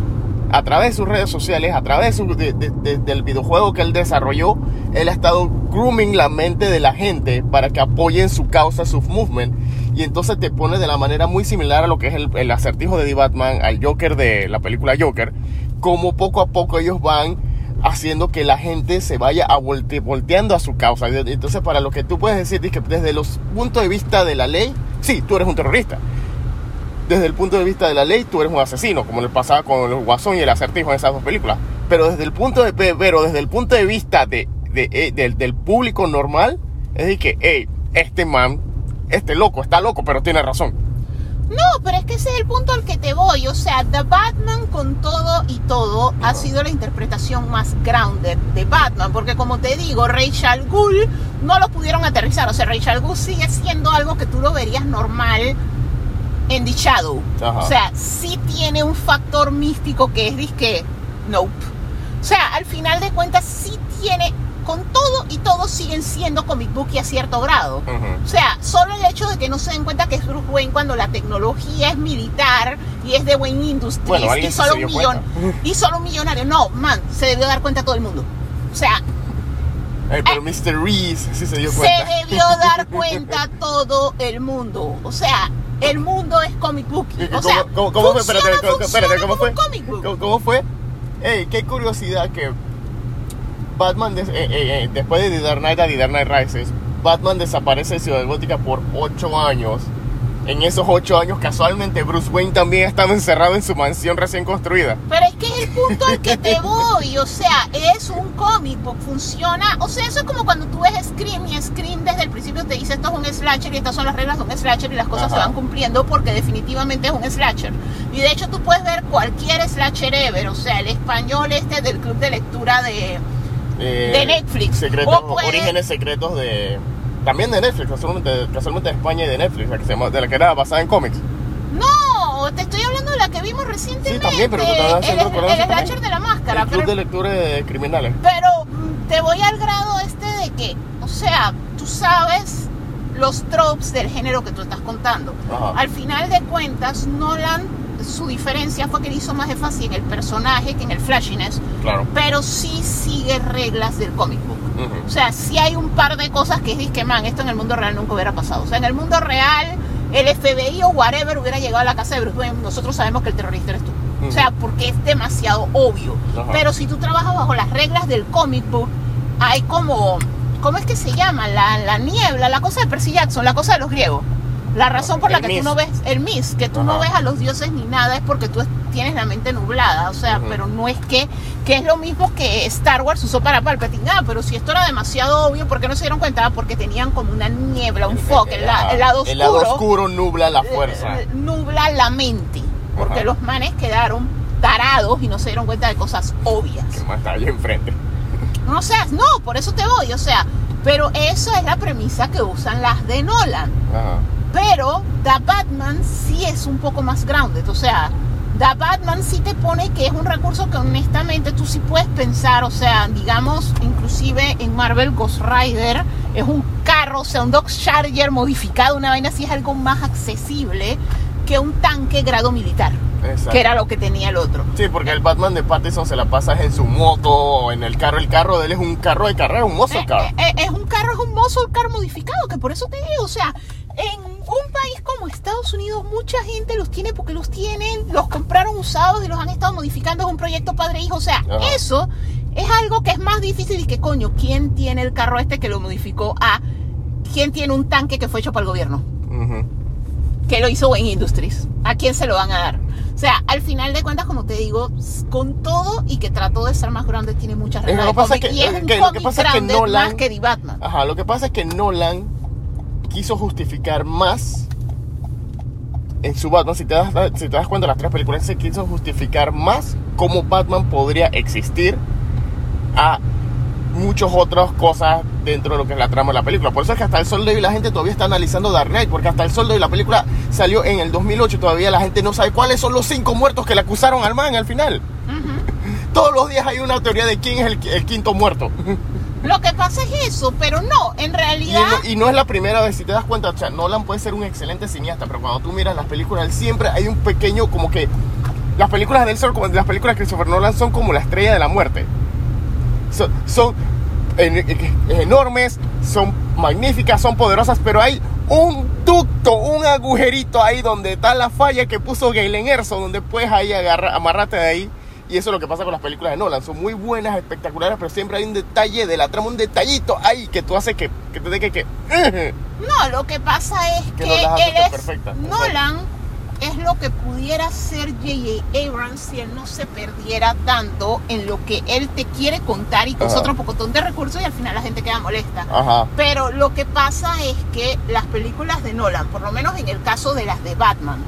[0.50, 4.56] a través de sus redes sociales, a través del videojuego que él desarrolló,
[4.94, 9.02] él ha estado grooming la mente de la gente para que apoyen su causa, su
[9.02, 9.54] movement.
[9.94, 12.50] Y entonces te pone de la manera muy similar a lo que es el, el
[12.50, 15.34] acertijo de The Batman, al Joker de la película Joker,
[15.80, 17.47] como poco a poco ellos van
[17.82, 21.08] haciendo que la gente se vaya a volte- volteando a su causa.
[21.08, 24.34] Entonces, para lo que tú puedes decir es que desde los puntos de vista de
[24.34, 25.98] la ley, sí, tú eres un terrorista
[27.08, 29.62] desde el punto de vista de la ley, tú eres un asesino, como le pasaba
[29.62, 31.56] con el Guasón y el Acertijo en esas dos películas.
[31.88, 35.54] Pero desde el punto de, pero desde el punto de vista de, eh, del, del
[35.54, 36.58] público normal,
[36.94, 38.60] es decir que, hey, este man,
[39.08, 40.74] este loco, está loco, pero tiene razón.
[41.48, 43.46] No, pero es que ese es el punto al que te voy.
[43.48, 48.64] O sea, The Batman con todo y todo ha sido la interpretación más grounded de
[48.64, 49.12] Batman.
[49.12, 51.08] Porque como te digo, Rachel Ghoul
[51.42, 52.48] no lo pudieron aterrizar.
[52.48, 55.56] O sea, Rachel Ghoul sigue siendo algo que tú lo verías normal
[56.48, 57.22] en The Shadow.
[57.40, 57.58] Ajá.
[57.58, 60.84] O sea, sí tiene un factor místico que es disque,
[61.28, 61.50] nope.
[62.20, 64.32] O sea, al final de cuentas sí tiene,
[64.68, 67.78] con todo y todo siguen siendo comic book y a cierto grado.
[67.78, 68.24] Ujú.
[68.24, 70.70] O sea, solo el hecho de que no se den cuenta que es Bruce Wayne
[70.72, 74.92] cuando la tecnología es militar y es de Wayne Industries Bueno, y, solo se un
[74.92, 75.22] millón,
[75.64, 76.44] y solo un millonario.
[76.44, 78.22] No, man, se debió dar cuenta todo el mundo.
[78.70, 79.02] O sea,
[80.10, 80.82] Eh, pero Mr.
[80.84, 82.04] Reese sí se dio se cuenta.
[82.26, 84.96] debió dar cuenta todo el mundo.
[85.02, 85.50] O sea,
[85.80, 87.06] el mundo es comic book.
[87.18, 88.22] ¿Y O sea, ¿Cómo, cómo, cómo fue?
[88.22, 89.48] funciona, Espérate, ¿cómo- funciona espérate, ¿cómo fue?
[89.50, 90.02] un comic book.
[90.04, 90.62] ¿Cómo, cómo fue?
[91.22, 92.52] Ey, qué curiosidad que
[93.78, 96.68] Batman, eh, eh, eh, después de The Dark Knight a The Dark Knight Rises,
[97.02, 99.82] Batman desaparece de Ciudad Gótica por 8 años.
[100.46, 104.96] En esos 8 años, casualmente, Bruce Wayne también estaba encerrado en su mansión recién construida.
[105.08, 108.28] Pero es que es el punto al que te voy, o sea, es un
[108.82, 112.30] book, funciona, o sea, eso es como cuando tú ves Scream y Scream desde el
[112.30, 114.92] principio te dice esto es un slasher y estas son las reglas de un slasher
[114.92, 115.34] y las cosas Ajá.
[115.34, 117.72] se van cumpliendo porque definitivamente es un slasher.
[118.12, 121.98] Y de hecho tú puedes ver cualquier slasher ever, o sea, el español este del
[121.98, 123.18] club de lectura de...
[123.78, 124.76] Eh, De Netflix.
[124.78, 126.78] Secretos, Orígenes secretos de.
[127.24, 130.20] También de Netflix, casualmente, casualmente de España y de Netflix, la que, se llama- de
[130.20, 131.16] la que era basada en cómics.
[131.72, 134.26] No, te estoy hablando de la que vimos recientemente.
[134.26, 136.62] también, pero tú estabas el, el, referencia slasher de la máscara.
[136.62, 138.14] El club pero- de lectura de criminales.
[138.22, 142.68] Pero mm, te voy al grado este de que, o sea, tú sabes
[143.16, 145.34] los tropes del género que tú estás contando.
[145.52, 145.72] Ajá.
[145.76, 147.66] Al final de cuentas, Nolan,
[148.04, 151.60] su diferencia fue que le hizo más énfasis en el personaje que en el flashiness,
[151.82, 152.06] Claro.
[152.14, 154.58] pero sí sigue reglas del comic book.
[154.76, 155.06] Ujú.
[155.06, 157.56] O sea, sí hay un par de cosas que es que, man, esto en el
[157.56, 158.62] mundo real nunca hubiera pasado.
[158.62, 159.76] O sea, en el mundo real,
[160.12, 163.30] el FBI o whatever hubiera llegado a la casa de Bruce Wayne, nosotros sabemos que
[163.30, 163.90] el terrorista eres tú.
[164.26, 166.16] O sea, porque es demasiado obvio.
[166.52, 168.88] Pero si tú trabajas bajo las reglas del comic book,
[169.40, 170.18] hay como
[170.60, 171.46] ¿cómo es que se llama?
[171.46, 174.22] La, la niebla, la cosa de Percy Jackson, la cosa de los griegos.
[174.76, 177.10] La razón por la El que tú no ves el mis, que tú no ves
[177.12, 180.10] a los dioses ni nada, es porque tú tienes la mente nublada.
[180.10, 181.28] O sea, pero no es que,
[181.64, 184.08] que es lo mismo que Star Wars usó para Palpatine.
[184.10, 186.46] Ah, pero si esto era demasiado obvio, ¿por qué no se dieron cuenta?
[186.46, 189.32] Ah, Porque tenían como una niebla, un fog, el, el lado oscuro.
[189.32, 191.20] El lado oscuro nubla la fuerza.
[191.20, 192.62] eh, nubla la mente.
[192.96, 193.24] Porque Ajá.
[193.24, 194.28] los manes quedaron
[194.60, 196.84] tarados y no se dieron cuenta de cosas obvias.
[196.92, 197.92] Que más está ahí enfrente.
[198.66, 200.44] No seas, no, por eso te voy, o sea,
[200.84, 203.72] pero esa es la premisa que usan las de Nolan.
[203.94, 204.18] Ajá.
[204.60, 208.10] Pero The Batman sí es un poco más grounded, o sea,
[208.58, 212.64] The Batman sí te pone que es un recurso que honestamente tú sí puedes pensar,
[212.64, 216.02] o sea, digamos, inclusive en Marvel Ghost Rider
[216.34, 220.02] es un carro, o sea, un Dodge Charger modificado, una vaina así es algo más
[220.02, 220.98] accesible
[221.46, 222.92] que un tanque grado militar,
[223.22, 223.50] Exacto.
[223.50, 224.64] que era lo que tenía el otro.
[224.76, 227.96] Sí, porque el Batman de Pattinson se la pasa en su moto o en el
[227.96, 228.18] carro.
[228.18, 230.22] El carro de él es un carro de carrera, un muscle Eh, car.
[230.22, 233.22] eh, eh, es un carro, es un muscle car modificado, que por eso te digo,
[233.24, 233.54] o sea,
[233.96, 234.27] en
[235.16, 239.38] como Estados Unidos mucha gente los tiene porque los tienen, los compraron usados y los
[239.38, 241.58] han estado modificando, es un proyecto padre-hijo, o sea, Ajá.
[241.74, 242.08] eso
[242.54, 245.68] es algo que es más difícil y que coño, ¿quién tiene el carro este que
[245.68, 246.60] lo modificó a
[247.32, 249.02] quién tiene un tanque que fue hecho para el gobierno?
[249.28, 249.64] Ujú.
[250.48, 251.68] que lo hizo Wayne Industries.
[251.84, 252.80] ¿A quién se lo van a dar?
[253.14, 254.88] O sea, al final de cuentas, como te digo,
[255.28, 258.06] con todo y que trató de ser más grande, tiene muchas reglas.
[258.06, 259.60] lo de que pasa es cómic que- y es un lo que pasa es que
[259.60, 260.78] Nolan- más que Batman.
[260.80, 262.26] Ajá, lo que pasa es que Nolan
[263.10, 264.68] quiso justificar más
[266.22, 268.86] en su Batman, si te das, si te das cuenta, las tres películas se quiso
[268.86, 271.96] justificar más cómo Batman podría existir
[272.96, 273.18] a
[273.94, 276.70] muchas otras cosas dentro de lo que es la trama de la película.
[276.70, 278.90] Por eso es que hasta el sol de hoy la gente todavía está analizando Dark
[278.90, 281.90] Knight, porque hasta el sol de hoy la película salió en el 2008 y todavía
[281.90, 284.66] la gente no sabe cuáles son los cinco muertos que le acusaron al man al
[284.66, 285.00] final.
[286.12, 288.70] Todos los días hay una teoría de quién es el, el quinto muerto.
[289.42, 291.80] Lo que pasa es eso, pero no, en Y realidad...
[292.02, 294.18] no, y no es la primera vez, si te das cuenta, o sea, Nolan puede
[294.20, 297.68] ser un excelente cineasta, pero cuando tú miras las películas, él siempre hay un pequeño,
[297.70, 298.08] como que
[298.76, 301.52] las películas de él son como- las películas de Christopher Nolan son como la estrella
[301.52, 302.04] de la muerte.
[303.12, 303.74] Son, son
[304.36, 311.12] en- en- enormes, son magníficas, son poderosas, pero hay un ducto, un agujerito ahí donde
[311.12, 314.90] está la falla que puso Galen Erso, donde puedes ahí agarrar, amarrarte de ahí.
[315.28, 316.62] Y eso es lo que pasa con las películas de Nolan.
[316.62, 320.46] Son muy buenas, espectaculares, pero siempre hay un detalle de la trama, un detallito ahí
[320.48, 321.86] que tú haces que, que te deje que...
[322.80, 325.36] No, lo que pasa es Que que, no él es.
[325.50, 325.98] Nolan
[326.60, 328.64] es lo que pudiera ser J.J.
[328.88, 333.14] Abrams si él no se perdiera tanto en lo que él te quiere contar y
[333.14, 333.38] con Ajá.
[333.38, 335.66] otro pocotón de recursos y al final la gente queda molesta.
[335.70, 336.06] Ajá.
[336.16, 340.02] Pero lo que pasa es que las películas de Nolan, por lo menos en el
[340.02, 341.22] caso de las de Batman,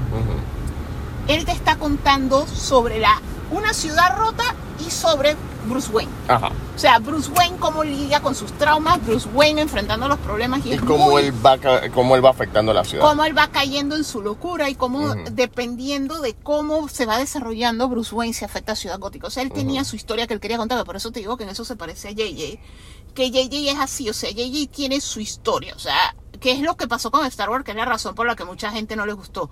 [1.28, 4.44] él te está contando sobre la, una ciudad rota
[4.86, 5.36] y sobre
[5.66, 6.10] Bruce Wayne.
[6.28, 6.50] Ajá.
[6.74, 10.70] O sea, Bruce Wayne cómo lidia con sus traumas, Bruce Wayne enfrentando los problemas y,
[10.70, 11.58] Y es cómo muy- él, va,
[11.92, 13.04] cómo él va afectando a la ciudad.
[13.06, 15.18] cómo él va cayendo en su locura y cómo, Ujú.
[15.32, 19.26] dependiendo de cómo se va desarrollando, Bruce Wayne se afecta a Ciudad Gótica.
[19.26, 21.44] O sea, él tenía su historia que él quería contar, por eso te digo que
[21.44, 22.58] en eso se parece a JJ.
[23.14, 25.74] Que JJ es así, o sea, JJ tiene su historia.
[25.76, 27.64] O sea, ¿qué es lo que pasó con Star Wars?
[27.64, 29.50] Que es la razón por la que mucha gente no le gustó.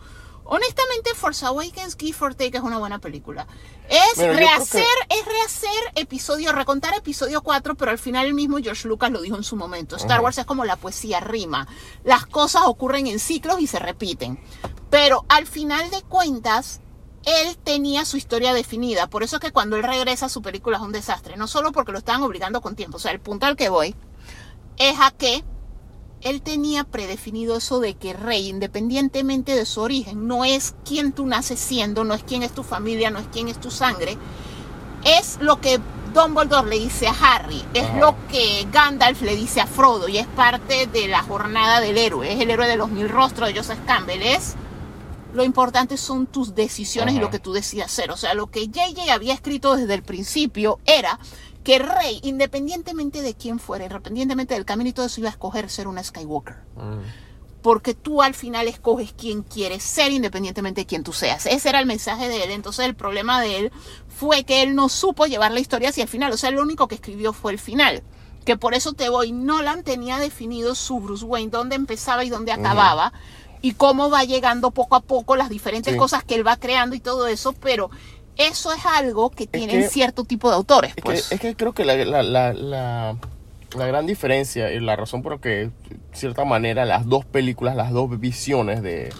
[0.51, 3.47] Honestamente, Force Awakens, Give or Take es una buena película.
[3.91, 8.89] Es Mira, rehacer, es rehacer episodio, recontar episodio 4, pero al final el mismo George
[8.89, 9.97] Lucas lo dijo en su momento.
[9.97, 10.23] Star.
[10.23, 11.69] Wars es como la poesía rima.
[12.03, 14.41] Las cosas ocurren en ciclos y se repiten.
[14.89, 16.81] Pero al final de cuentas,
[17.27, 19.11] él tenía su historia definida.
[19.11, 21.37] Por eso es que cuando él regresa su película es un desastre.
[21.37, 22.97] No solo porque lo estaban obligando con tiempo.
[22.97, 23.95] O sea, el punto al que voy
[24.79, 25.45] es a que
[26.23, 31.27] él tenía predefinido eso de que Rey, independientemente de su origen, no es quien tú
[31.27, 34.17] naces siendo, no es quién es tu familia, no es quién es tu sangre,
[35.05, 35.81] es lo que
[36.15, 37.99] Dumbledore le dice a Harry, es Ajá.
[37.99, 42.33] lo que Gandalf le dice a Frodo y es parte de la jornada del héroe,
[42.33, 44.57] es el héroe de los mil rostros de Joseph Campbell, es
[45.35, 48.11] lo importante son tus decisiones y lo que tú decidas hacer.
[48.11, 51.19] O sea, lo que JJ había escrito desde el principio era
[51.65, 55.69] que Rey, independientemente de quién fuera, independientemente del camino y todo eso, iba a escoger
[55.71, 56.57] ser una Skywalker.
[57.63, 61.45] Porque tú al final escoges quién quieres ser independientemente de quién tú seas.
[61.47, 62.53] Ese era el mensaje de él.
[62.53, 63.73] Entonces el problema de él
[64.07, 66.33] fue que él no supo llevar la historia hacia el final.
[66.33, 68.03] O sea, lo único que escribió fue el final.
[68.47, 72.53] Que por eso te voy, Nolan tenía definido su Bruce Wayne, dónde empezaba y dónde
[72.53, 73.13] acababa.
[73.61, 75.99] Y cómo va llegando poco a poco las diferentes Sí.
[75.99, 77.53] cosas que él va creando y todo eso.
[77.55, 77.91] Pero
[78.39, 80.93] eso es algo que tienen que- cierto tipo de autores.
[80.97, 81.29] Es, Pues.
[81.29, 83.17] que, es que creo que la, la, la, la,
[83.77, 85.71] la gran diferencia y la razón por la que, de
[86.13, 89.13] cierta manera, las dos películas, las dos visiones de,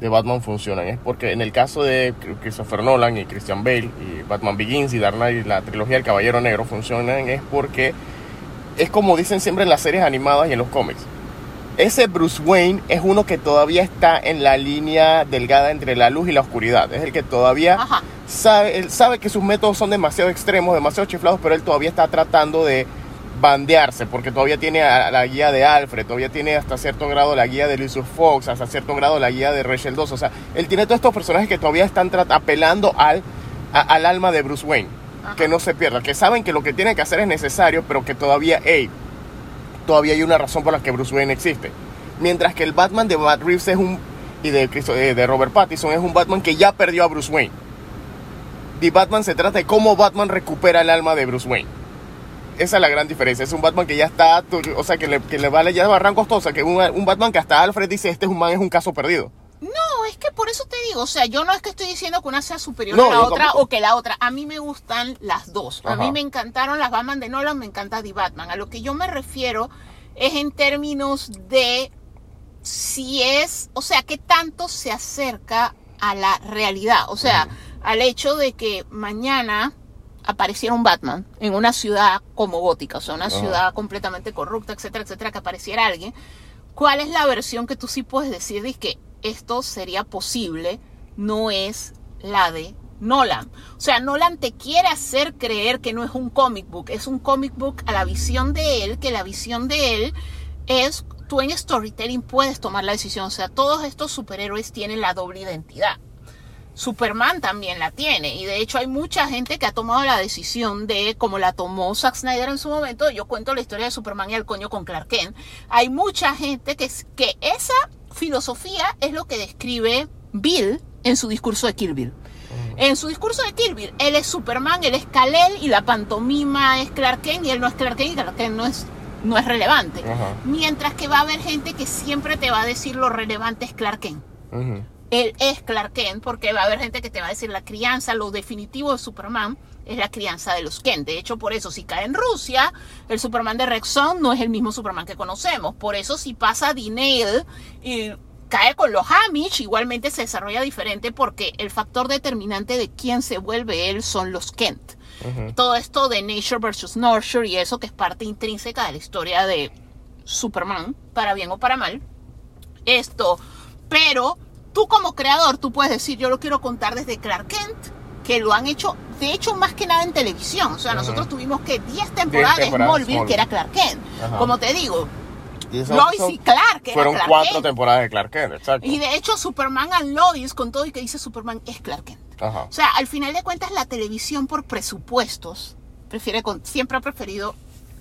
[0.00, 4.22] de Batman funcionan es porque en el caso de Christopher Nolan y Christian Bale y
[4.28, 7.94] Batman Begins y Dark Knight y la trilogía del Caballero Negro funcionan es porque
[8.76, 11.00] es como dicen siempre en las series animadas y en los cómics.
[11.78, 16.28] Ese Bruce Wayne es uno que todavía está en la línea delgada entre la luz
[16.28, 16.92] y la oscuridad.
[16.92, 18.02] Es el que todavía Ajá.
[18.26, 22.08] sabe, él sabe que sus métodos son demasiado extremos, demasiado chiflados, pero él todavía está
[22.08, 22.84] tratando de
[23.40, 27.46] bandearse, porque todavía tiene a la guía de Alfred, todavía tiene hasta cierto grado la
[27.46, 30.10] guía de Lucius Fox, hasta cierto grado la guía de Rachel 2.
[30.10, 33.22] O sea, él tiene todos estos personajes que todavía están apelando al,
[33.72, 34.88] a- al alma de Bruce Wayne.
[35.24, 35.36] Ajá.
[35.36, 38.04] Que no se pierda, que saben que lo que tienen que hacer es necesario, pero
[38.04, 38.90] que todavía, hey,
[39.88, 41.72] todavía hay una razón por la que Bruce Wayne existe.
[42.20, 43.98] Mientras que el Batman de Matt Reeves es un
[44.42, 47.50] y eh, de Robert Pattinson es un Batman que ya perdió a Bruce Wayne.
[48.80, 51.68] The Batman se trata de cómo Batman recupera el alma de Bruce Wayne.
[52.58, 53.44] Esa es la gran diferencia.
[53.44, 54.44] Es un Batman que ya está,
[54.76, 56.42] o sea, que le, que le vale ya barrancos todos.
[56.42, 58.58] O sea, que un, un Batman que hasta Alfred dice, este es un man es
[58.58, 59.32] un caso perdido.
[59.60, 62.22] No, es que por eso te digo, o sea, yo no es que estoy diciendo
[62.22, 63.64] que una sea superior No, a la otra tampoco.
[63.64, 64.16] o que la otra.
[64.20, 65.82] A mí me gustan las dos.
[65.84, 68.50] A mí me encantaron las Batman de Nolan, me encanta The Batman.
[68.50, 69.68] A lo que yo me refiero
[70.14, 71.90] es en términos de
[72.62, 77.06] si es, o sea, qué tanto se acerca a la realidad.
[77.08, 77.48] O sea,
[77.82, 79.72] al hecho de que mañana
[80.24, 83.40] apareciera un Batman en una ciudad como gótica, o sea, una Ajá.
[83.40, 86.14] ciudad completamente corrupta, etcétera, etcétera, que apareciera alguien.
[86.74, 90.80] ¿Cuál es la versión que tú sí puedes decir de que esto sería posible?
[91.16, 93.50] No es la de Nolan.
[93.76, 97.18] O sea, Nolan te quiere hacer creer que no es un comic book, es un
[97.18, 100.14] comic book a la visión de él, que la visión de él
[100.66, 103.26] es, tú en storytelling puedes tomar la decisión.
[103.26, 105.98] O sea, todos estos superhéroes tienen la doble identidad.
[106.78, 110.86] Superman también la tiene y de hecho hay mucha gente que ha tomado la decisión
[110.86, 114.30] de, como la tomó Zack Snyder en su momento, yo cuento la historia de Superman
[114.30, 115.36] y el coño con Clark Kent,
[115.68, 117.74] hay mucha gente que, que esa
[118.18, 122.12] filosofía es lo que describe Bill en su discurso de Kill Bill.
[122.76, 126.80] En su discurso de Kill Bill, él es Superman, él es Kal-El y la pantomima
[126.80, 128.86] es Clark Kent y él no es Clark Kent y Clark Kent no es,
[129.24, 130.00] no es relevante.
[130.00, 130.34] Ajá.
[130.44, 133.72] Mientras que va a haber gente que siempre te va a decir lo relevante es
[133.72, 134.22] Clark Kent
[135.10, 137.64] él es Clark Kent, porque va a haber gente que te va a decir la
[137.64, 139.56] crianza, lo definitivo de Superman
[139.88, 141.06] es la crianza de los Kent.
[141.06, 142.72] De hecho, por eso si cae en Rusia,
[143.08, 145.74] el Superman de Rexon no es el mismo Superman que conocemos.
[145.74, 147.44] Por eso si pasa Dinail
[147.82, 148.12] y
[148.50, 153.38] cae con los Amish, igualmente se desarrolla diferente porque el factor determinante de quién se
[153.38, 154.92] vuelve él son los Kent.
[155.56, 159.46] Todo esto de Nature versus Nurture y eso que es parte intrínseca de la historia
[159.46, 159.72] de
[160.22, 162.00] Superman, para bien o para mal.
[162.84, 163.38] Esto,
[163.88, 164.38] pero
[164.72, 167.97] tú como creador, tú puedes decir, yo lo quiero contar desde Clark Kent,
[168.28, 170.74] que lo han hecho, de hecho, más que nada en televisión.
[170.74, 173.26] O sea, nosotros tuvimos que 10 temporadas de Smallville, Smallville.
[173.26, 174.00] que era Clark Kent.
[174.36, 175.08] Como te digo,
[175.72, 177.64] Lois y Clark, que era Fueron Clark cuatro Kent.
[177.64, 178.86] temporadas de Clark Kent, exacto.
[178.86, 182.20] Y de hecho, Superman and Lois, con todo y que dice Superman, es Clark Kent.
[182.42, 182.64] Ajá.
[182.68, 185.76] O sea, al final de cuentas, la televisión por presupuestos
[186.10, 187.54] prefiere con- siempre ha preferido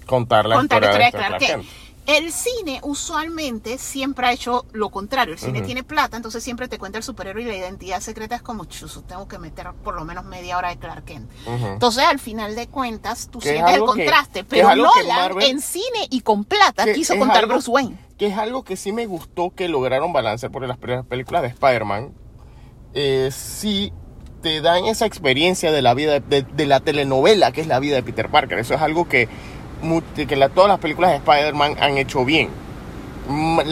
[0.05, 1.65] Contar la contar historia de Clark Kent.
[2.07, 5.33] El cine usualmente siempre ha hecho lo contrario.
[5.33, 8.41] El cine tiene plata, entonces siempre te cuenta el superhéroe y la identidad secreta es
[8.41, 9.01] como chuzo.
[9.03, 11.29] Tengo que meter por lo menos media hora de Clark Kent.
[11.45, 14.39] Entonces, al final de cuentas, tú sientes el contraste.
[14.39, 17.97] que pero que Nolan, Marvel- en cine y con plata, quiso contar algo- Bruce Wayne.
[18.17, 21.49] Que es algo que sí me gustó que lograron balancear porque las primeras películas de
[21.49, 22.13] Spider-Man
[22.93, 23.91] eh, sí
[24.41, 27.95] te dan esa experiencia de la vida, de, de la telenovela que es la vida
[27.95, 28.59] de Peter Parker.
[28.59, 29.27] Eso es algo que,
[30.27, 32.49] que la- todas las películas de Spider-Man han hecho bien.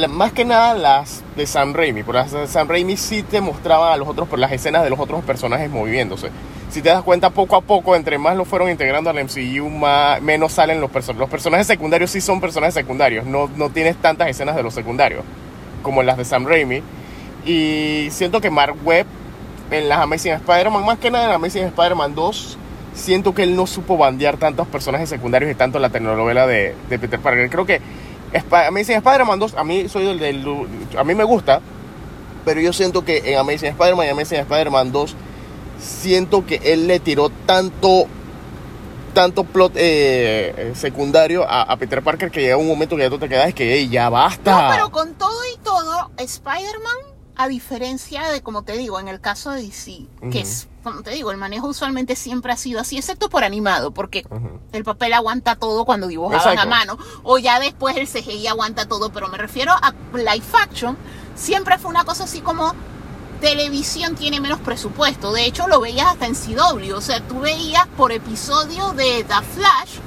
[0.09, 3.93] Más que nada las de Sam Raimi, porque las de Sam Raimi sí te mostraban
[3.93, 6.29] a los otros, por las escenas de los otros personajes moviéndose.
[6.69, 10.21] Si te das cuenta, poco a poco, entre más lo fueron integrando al MCU, más,
[10.21, 11.21] menos salen los personajes.
[11.21, 15.23] Los personajes secundarios sí son personajes secundarios, no, no tienes tantas escenas de los secundarios
[15.83, 16.81] como las de Sam Raimi.
[17.45, 19.05] Y siento que Mark Webb
[19.71, 22.57] en las Amazing Spider-Man, más que nada en Amazing Spider-Man 2,
[22.95, 26.97] siento que él no supo bandear tantos personajes secundarios y tanto la telenovela de, de
[26.99, 27.49] Peter Parker.
[27.49, 27.81] Creo que
[28.33, 30.43] Sp- Amazing Spider-Man 2, a mí soy el del...
[30.97, 31.61] A mí me gusta,
[32.45, 35.15] pero yo siento que en Amazing Spider-Man y Amazing Spider-Man 2,
[35.79, 38.07] siento que él le tiró tanto
[39.13, 43.17] tanto plot eh, secundario a, a Peter Parker que llega un momento que ya tú
[43.17, 44.63] te quedas que "Ey, ya basta.
[44.63, 46.97] No, pero con todo y todo, Spider-Man,
[47.37, 51.11] a diferencia de, como te digo, en el caso de DC, que es, como te
[51.11, 54.25] digo, el manejo usualmente siempre ha sido así, excepto por animado, porque
[54.71, 56.61] el papel aguanta todo cuando dibujaban Exacto.
[56.61, 60.97] a mano, o ya después el CGI aguanta todo, pero me refiero a live action,
[61.35, 62.73] siempre fue una cosa así como
[63.41, 65.33] televisión tiene menos presupuesto.
[65.33, 66.95] De hecho, lo veías hasta en CW.
[66.95, 69.99] O sea, tú veías por episodio de The Flash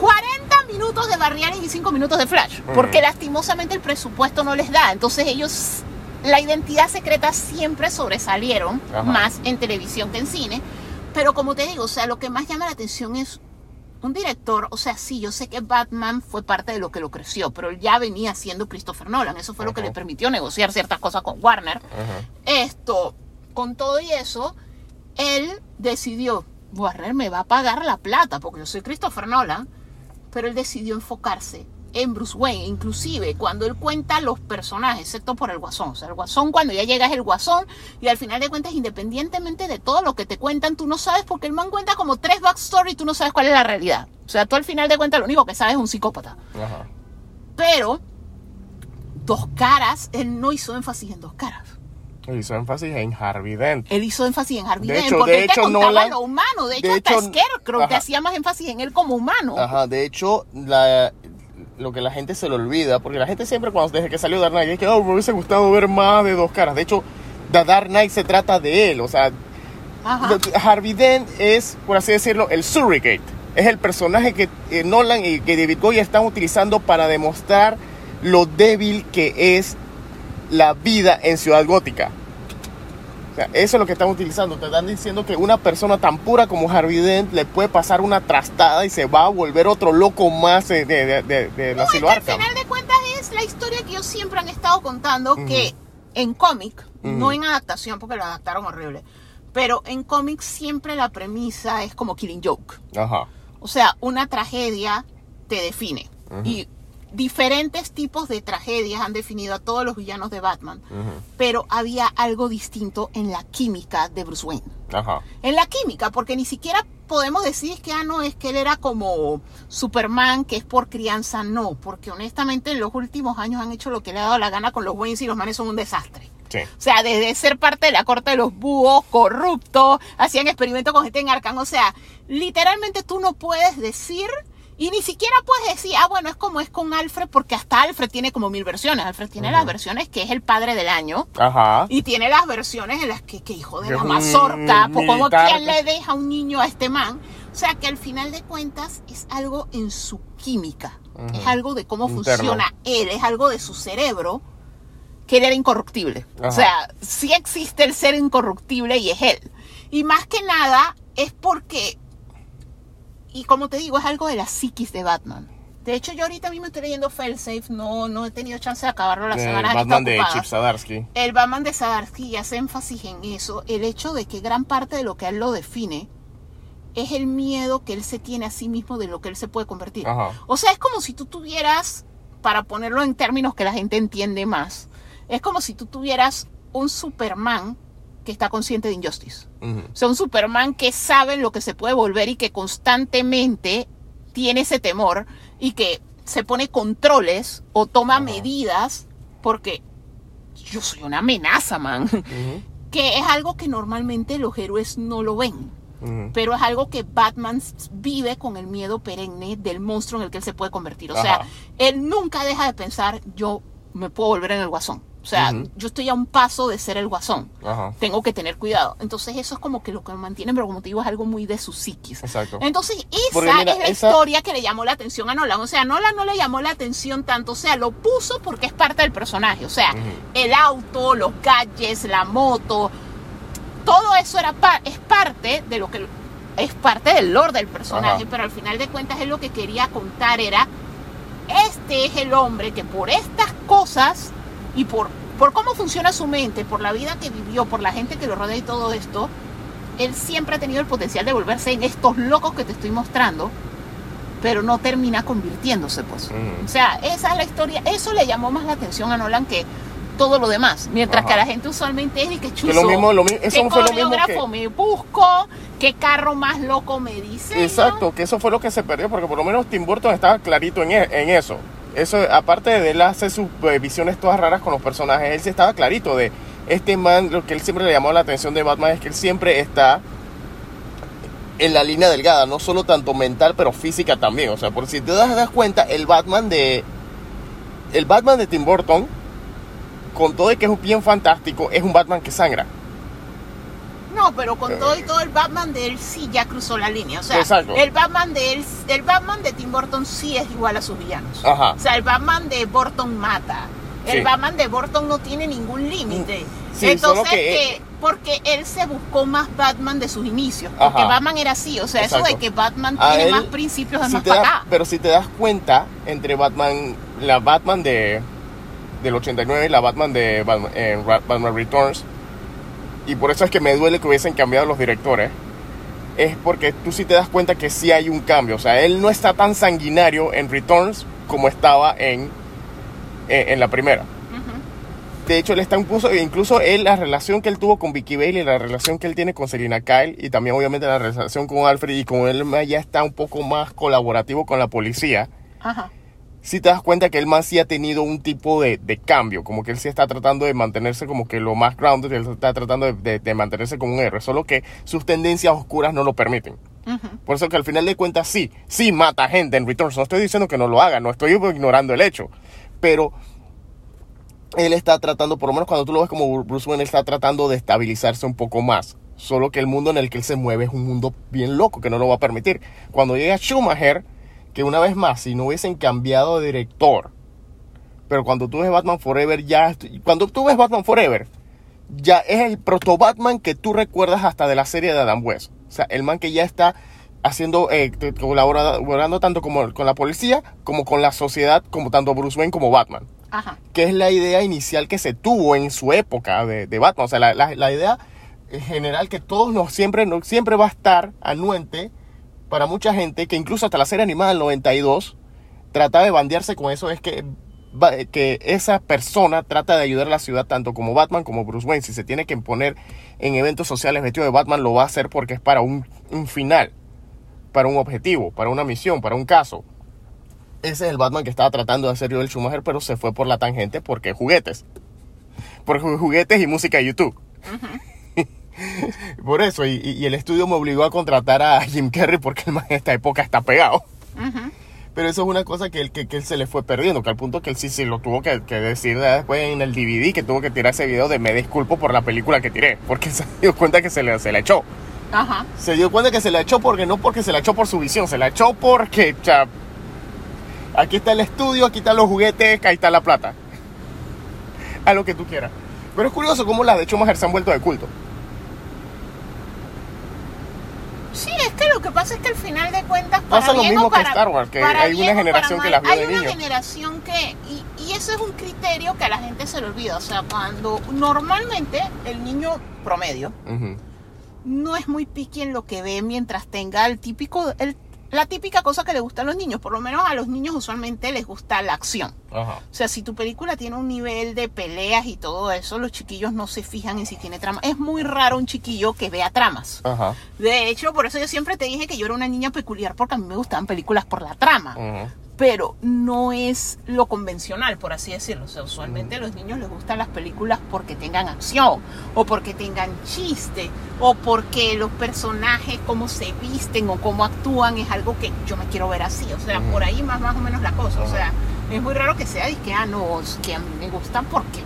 [0.00, 2.60] 40 minutos de Barry Allen y 5 minutos de Flash.
[2.74, 4.92] Porque lastimosamente el presupuesto no les da.
[4.92, 5.82] Entonces ellos,
[6.24, 9.02] la identidad secreta siempre sobresalieron Ajá.
[9.02, 10.60] más en televisión que en cine.
[11.14, 13.40] Pero como te digo, o sea, lo que más llama la atención es
[14.02, 17.10] un director, o sea, sí, yo sé que Batman fue parte de lo que lo
[17.10, 19.36] creció, pero él ya venía siendo Christopher Nolan.
[19.36, 21.78] Eso fue lo que le permitió negociar ciertas cosas con Warner.
[21.78, 22.24] Ajá.
[22.46, 23.14] Esto,
[23.52, 24.54] con todo y eso,
[25.16, 29.68] él decidió, Warner me va a pagar la plata, porque yo soy Christopher Nolan,
[30.30, 35.50] pero él decidió enfocarse en Bruce Wayne, inclusive cuando él cuenta los personajes, excepto por
[35.50, 35.90] el Guasón.
[35.90, 37.66] O sea, el Guasón cuando ya llega es el Guasón
[38.00, 41.24] y al final de cuentas, independientemente de todo lo que te cuentan, tú no sabes
[41.24, 44.08] porque el man cuenta como tres backstory y tú no sabes cuál es la realidad.
[44.26, 46.36] O sea, tú al final de cuentas lo único que sabes es un psicópata.
[46.54, 46.86] Ajá.
[47.56, 48.00] Pero,
[49.24, 51.68] dos caras, él no hizo énfasis en dos caras.
[52.32, 53.86] Hizo énfasis en Harvey Dent.
[53.90, 56.10] Él hizo énfasis en Harvey De Dent hecho- porque de él te hecho, contaba Nolan-
[56.10, 56.66] lo humano.
[56.68, 57.96] De hecho, de hasta hecho- Scarecrow te ajá.
[57.96, 59.58] hacía más énfasis en él como humano.
[59.58, 61.12] Ajá, de hecho, la,
[61.80, 64.38] lo que la gente se le olvida, porque la gente siempre cuando desde que salió
[64.38, 66.74] Dark Knight, es que oh, me hubiese gustado ver más de dos caras.
[66.74, 67.02] De hecho,
[67.52, 69.32] The Dark Knight se trata de él, o sea,
[70.04, 70.38] Ajá.
[70.62, 73.22] Harvey Dent es, por así decirlo, el surrogate.
[73.56, 77.76] Es el personaje que eh, Nolan y que David Goya están utilizando para demostrar
[78.22, 79.76] lo débil que es
[80.50, 82.10] la vida en Ciudad Gótica.
[83.46, 84.56] Sea, eso es lo que están utilizando.
[84.56, 88.20] Te están diciendo que una persona tan pura como Harvey Dent le puede pasar una
[88.20, 91.84] trastada y se va a volver otro loco más de, de, de, de- de la
[91.84, 94.80] No, es que al final de cuentas es la historia que ellos siempre han estado
[94.82, 95.74] contando, que
[96.14, 99.02] en cómic, no en adaptación porque lo adaptaron horrible,
[99.54, 102.74] pero en cómic siempre la premisa es como Killing Joke.
[102.96, 103.26] Ajá.
[103.60, 105.04] O sea, una tragedia
[105.48, 106.08] te define.
[106.44, 106.68] Y
[107.12, 110.82] diferentes tipos de tragedias han definido a todos los villanos de Batman.
[111.36, 114.66] Pero había algo distinto en la química de Bruce Wayne.
[114.92, 115.20] Ajá.
[115.42, 118.76] En la química, porque ni siquiera podemos decir que, ah, no, es que él era
[118.76, 123.90] como Superman, que es por crianza, no, porque honestamente en los últimos años han hecho
[123.90, 125.76] lo que le ha dado la gana con los Waynes y los manes son un
[125.76, 126.30] desastre.
[126.50, 126.58] Sí.
[126.58, 131.04] O sea, desde ser parte de la corte de los búhos, corruptos, hacían experimentos con
[131.04, 131.58] gente en Arkham.
[131.58, 131.94] O sea,
[132.28, 134.28] literalmente tú no puedes decir,
[134.80, 138.08] y ni siquiera puedes decir, ah, bueno, es como es con Alfred, porque hasta Alfred
[138.10, 139.04] tiene como mil versiones.
[139.04, 141.28] Alfred tiene las versiones que es el padre del año.
[141.38, 141.84] Ajá.
[141.90, 145.60] Y tiene las versiones en las que, que hijo de la mazorca, pues como que-
[145.60, 147.20] le deja un niño a este man.
[147.52, 150.98] O sea que al final de cuentas es algo en su química,
[151.34, 152.36] es algo de cómo Interno.
[152.38, 154.40] funciona él, es algo de su cerebro,
[155.26, 156.24] que él era incorruptible.
[156.38, 156.48] Ajá.
[156.48, 159.50] O sea, sí existe el ser incorruptible y es él.
[159.90, 161.98] Y más que nada es porque,
[163.32, 165.48] y como te digo, es algo de la psiquis de Batman.
[165.84, 169.28] De hecho, yo ahorita mismo estoy leyendo Failsafe, no, no he tenido chance de acabarlo
[169.28, 169.70] las El semanas.
[169.70, 170.20] han Eh, Batman de.
[170.32, 171.06] Chip Zdarsky.
[171.14, 175.04] El Batman de Sadarsky hace énfasis en eso, el hecho de que gran parte de
[175.04, 176.08] lo que él lo define
[176.94, 179.48] es el miedo que él se tiene a sí mismo de lo que él se
[179.48, 180.06] puede convertir.
[180.06, 180.32] Ajá.
[180.46, 182.04] O sea, es como si tú tuvieras,
[182.42, 184.88] para ponerlo en términos que la gente entiende más,
[185.28, 187.78] es como si tú tuvieras un Superman
[188.30, 189.48] que está consciente de Injustice.
[189.60, 193.88] O sea, un Superman que sabe lo que se puede volver y que constantemente
[194.32, 195.26] tiene ese temor
[195.58, 199.08] y que se pone controles o toma medidas
[199.42, 199.82] porque
[200.54, 202.08] yo soy una amenaza, man.
[202.90, 205.70] Que es algo que normalmente los héroes no lo ven.
[206.32, 207.62] Pero es algo que Batman
[207.92, 211.12] vive con el miedo perenne del monstruo en el que él se puede convertir.
[211.12, 211.46] O sea,
[211.78, 213.62] él nunca deja de pensar, yo
[213.92, 215.02] me puedo volver en el guasón.
[215.22, 217.92] O sea, yo estoy a un paso de ser el guasón Ajá.
[218.00, 218.96] tengo que tener cuidado.
[219.00, 221.26] Entonces eso es como que lo que me mantiene, pero como te digo, es algo
[221.26, 222.22] muy de su psiquis.
[222.24, 222.58] Exacto.
[222.62, 225.60] Entonces esa mira, es la esa- historia que le llamó la atención a Nolan.
[225.60, 228.72] O sea, Nolan no le llamó la atención tanto, o sea, lo puso porque es
[228.72, 229.66] parte del personaje.
[229.66, 229.94] O sea,
[230.32, 232.90] el auto, los gadgets, la moto,
[233.84, 236.06] todo eso era pa- es parte de lo que
[236.56, 238.30] es parte del lore del personaje, Ajá.
[238.30, 240.66] pero al final de cuentas él lo que quería contar era
[241.66, 244.30] este es el hombre que por estas cosas
[244.76, 248.16] y por, por cómo funciona su mente, por la vida que vivió, por la gente
[248.16, 249.28] que lo rodea y todo esto,
[249.98, 253.50] él siempre ha tenido el potencial de volverse en estos locos que te estoy mostrando,
[254.42, 256.30] pero no termina convirtiéndose, pues.
[256.64, 259.66] O sea, esa es la historia, eso le llamó más la atención a Nolan que
[260.16, 261.28] todo lo demás, mientras Ajá.
[261.28, 263.62] que a la gente usualmente es de que chuzo, Que lo mismo, lo mi- eso
[263.62, 264.48] qué fue lo mismo que...
[264.48, 267.62] me busco, qué carro más loco me dice.
[267.64, 270.38] Exacto, que eso fue lo que se perdió, porque por lo menos Tim Burton estaba
[270.38, 271.56] clarito en, e- en eso.
[271.94, 275.48] Eso, aparte de él hacer sus eh, visiones todas raras con los personajes, él sí
[275.48, 276.30] estaba clarito de
[276.68, 279.14] este man, lo que él siempre le llamó la atención de Batman es que él
[279.14, 280.00] siempre está
[281.58, 284.48] en la línea delgada, no solo tanto mental, pero física también.
[284.50, 286.82] O sea, por si te das, das cuenta, el Batman de.
[287.92, 289.06] El Batman de Tim Burton,
[290.14, 292.66] con todo de que es bien fantástico, es un Batman que sangra.
[294.14, 297.20] No, pero con todo y todo el Batman de él sí ya cruzó la línea.
[297.20, 297.74] O sea, Exacto.
[297.76, 301.44] el Batman de él, el Batman de Tim Burton sí es igual a sus villanos.
[301.44, 301.72] Ajá.
[301.72, 303.66] O sea, el Batman de Burton mata.
[304.06, 304.20] El Sí.
[304.24, 306.44] Batman de Burton no tiene ningún límite.
[306.74, 310.72] Sí, Entonces que- que porque él se buscó más Batman de sus inicios.
[310.78, 311.06] Porque Ajá.
[311.06, 311.78] Batman era así.
[311.80, 314.40] O sea, eso de que Batman A tiene él, más principios es si más para
[314.40, 314.64] acá.
[314.70, 318.22] pero si te das cuenta, entre Batman, la Batman de
[319.02, 320.72] del 89 y la Batman de Batman,
[321.06, 322.02] Ra- Batman Returns,
[323.06, 325.30] y por eso es que me duele que hubiesen cambiado los directores,
[326.16, 328.56] es porque tú sí te das cuenta que sí hay un cambio.
[328.56, 332.30] O sea, él no está tan sanguinario en Returns como estaba en,
[333.28, 334.04] en, en la primera.
[335.30, 338.42] De hecho, él está incluso, incluso él, la relación que él tuvo con Vicky Bailey,
[338.42, 341.94] la relación que él tiene con Selina Kyle y también obviamente la relación con Alfred
[341.94, 345.28] y con él ya está un poco más colaborativo con la policía.
[345.60, 345.92] Ajá.
[346.42, 349.44] Si te das cuenta que el man sí ha tenido un tipo de, de cambio,
[349.44, 352.54] como que él sí está tratando de mantenerse como que lo más grounded, él está
[352.54, 356.14] tratando de, de- de mantenerse como un héroe, solo que sus tendencias oscuras no lo
[356.14, 356.56] permiten.
[357.26, 359.96] Por eso que al final de cuentas sí, sí mata gente en Returns.
[359.96, 362.30] No estoy diciendo que no lo haga, no estoy ignorando el hecho.
[362.80, 363.12] Pero
[364.56, 367.04] él está tratando, por lo menos cuando tú lo ves como Bruce Wayne, él está
[367.04, 368.96] tratando de estabilizarse un poco más.
[369.16, 371.80] Solo que el mundo en el que él se mueve es un mundo bien loco
[371.80, 372.60] que no lo va a permitir.
[372.90, 374.02] Cuando llega Schumacher,
[374.54, 377.10] que una vez más, si no hubiesen cambiado de director,
[378.08, 379.74] pero cuando tú ves Batman Forever, ya.
[380.04, 381.28] Cuando tú ves Batman Forever,
[381.96, 385.52] ya es el proto Batman que tú recuerdas hasta de la serie de Adam West.
[385.68, 386.74] O sea, el man que ya está
[387.22, 392.38] haciendo, eh, colaborando tanto como con la policía, como con la sociedad, como tanto Bruce
[392.38, 393.06] Wayne como Batman.
[393.30, 393.58] Ajá.
[393.72, 397.04] Que es la idea inicial que se tuvo en su época de, de Batman.
[397.04, 397.98] O sea, la, la- la idea
[398.50, 401.92] general que todos nos siempre, no, siempre va a estar anuente
[402.50, 405.16] para mucha gente, que incluso hasta la serie animada del 92
[405.72, 407.24] trata de bandearse con eso, es que,
[408.10, 411.82] que esa persona trata de ayudar a la ciudad tanto como Batman como Bruce Wayne.
[411.82, 412.76] Si se tiene que poner
[413.20, 416.26] en eventos sociales vestido de Batman, lo va a hacer porque es para un, un
[416.26, 416.72] final,
[417.52, 419.64] para un objetivo, para una misión, para un caso.
[420.62, 423.14] Ese es el Batman que estaba tratando de hacer yo el Schumacher, pero se fue
[423.14, 424.66] por la tangente porque juguetes.
[425.64, 427.18] Por ju- juguetes y música de YouTube.
[429.24, 432.64] por eso, y, el estudio me obligó a contratar a Jim Carrey porque el man
[432.68, 433.84] en esta época está pegado.
[434.94, 437.10] Pero eso es una cosa que él, que, que él se le fue perdiendo, que
[437.10, 440.12] al punto que él sí, sí lo tuvo que, que decir después en el DVD,
[440.12, 443.10] que tuvo que tirar ese video de me disculpo por la película que tiré, porque
[443.10, 444.64] se dio cuenta que se le, se echó.
[445.12, 445.44] Ajá.
[445.58, 447.78] Se dio cuenta que se la echó porque no porque se la echó por su
[447.78, 449.46] visión, se la echó porque, cha,
[450.74, 453.34] aquí está el estudio, aquí están los juguetes, ahí está la plata.
[454.84, 455.50] A lo que tú quieras.
[455.96, 457.86] Pero es curioso cómo las de Schumacher se han vuelto de culto.
[461.12, 463.60] Sí, es que lo que pasa es que al final de cuentas para Pasa lo
[463.60, 466.06] bien mismo que Star Wars, que hay una bien generación que las vio de Hay
[466.06, 466.30] una niño.
[466.30, 469.96] generación que y, y eso es un criterio que a la gente se le olvida,
[469.96, 472.52] o sea, cuando normalmente el niño
[472.84, 473.32] promedio
[474.44, 477.76] no es muy piqui en lo que ve mientras tenga el típico el-
[478.10, 480.54] la típica cosa que le gusta a los niños, por lo menos a los niños
[480.54, 482.12] usualmente les gusta la acción.
[482.32, 482.58] Ajá.
[482.58, 486.32] O sea, si tu película tiene un nivel de peleas y todo eso, los chiquillos
[486.32, 487.60] no se fijan en si tiene trama.
[487.62, 489.80] Es muy raro un chiquillo que vea tramas.
[489.84, 490.14] Ajá.
[490.38, 493.14] De hecho, por eso yo siempre te dije que yo era una niña peculiar porque
[493.14, 494.76] a mí me gustaban películas por la trama.
[495.36, 498.44] Pero no es lo convencional, por así decirlo.
[498.44, 501.80] O sea, usualmente a los niños les gustan las películas porque tengan acción,
[502.14, 503.70] o porque tengan chiste,
[504.00, 508.66] o porque los personajes, cómo se visten o cómo actúan, es algo que yo me
[508.66, 509.32] quiero ver así.
[509.32, 511.00] O sea, por ahí más, más o menos la cosa.
[511.00, 511.32] O sea,
[511.70, 514.24] es muy raro que sea y que, ah, no, es que a mí me gustan
[514.26, 514.62] porque.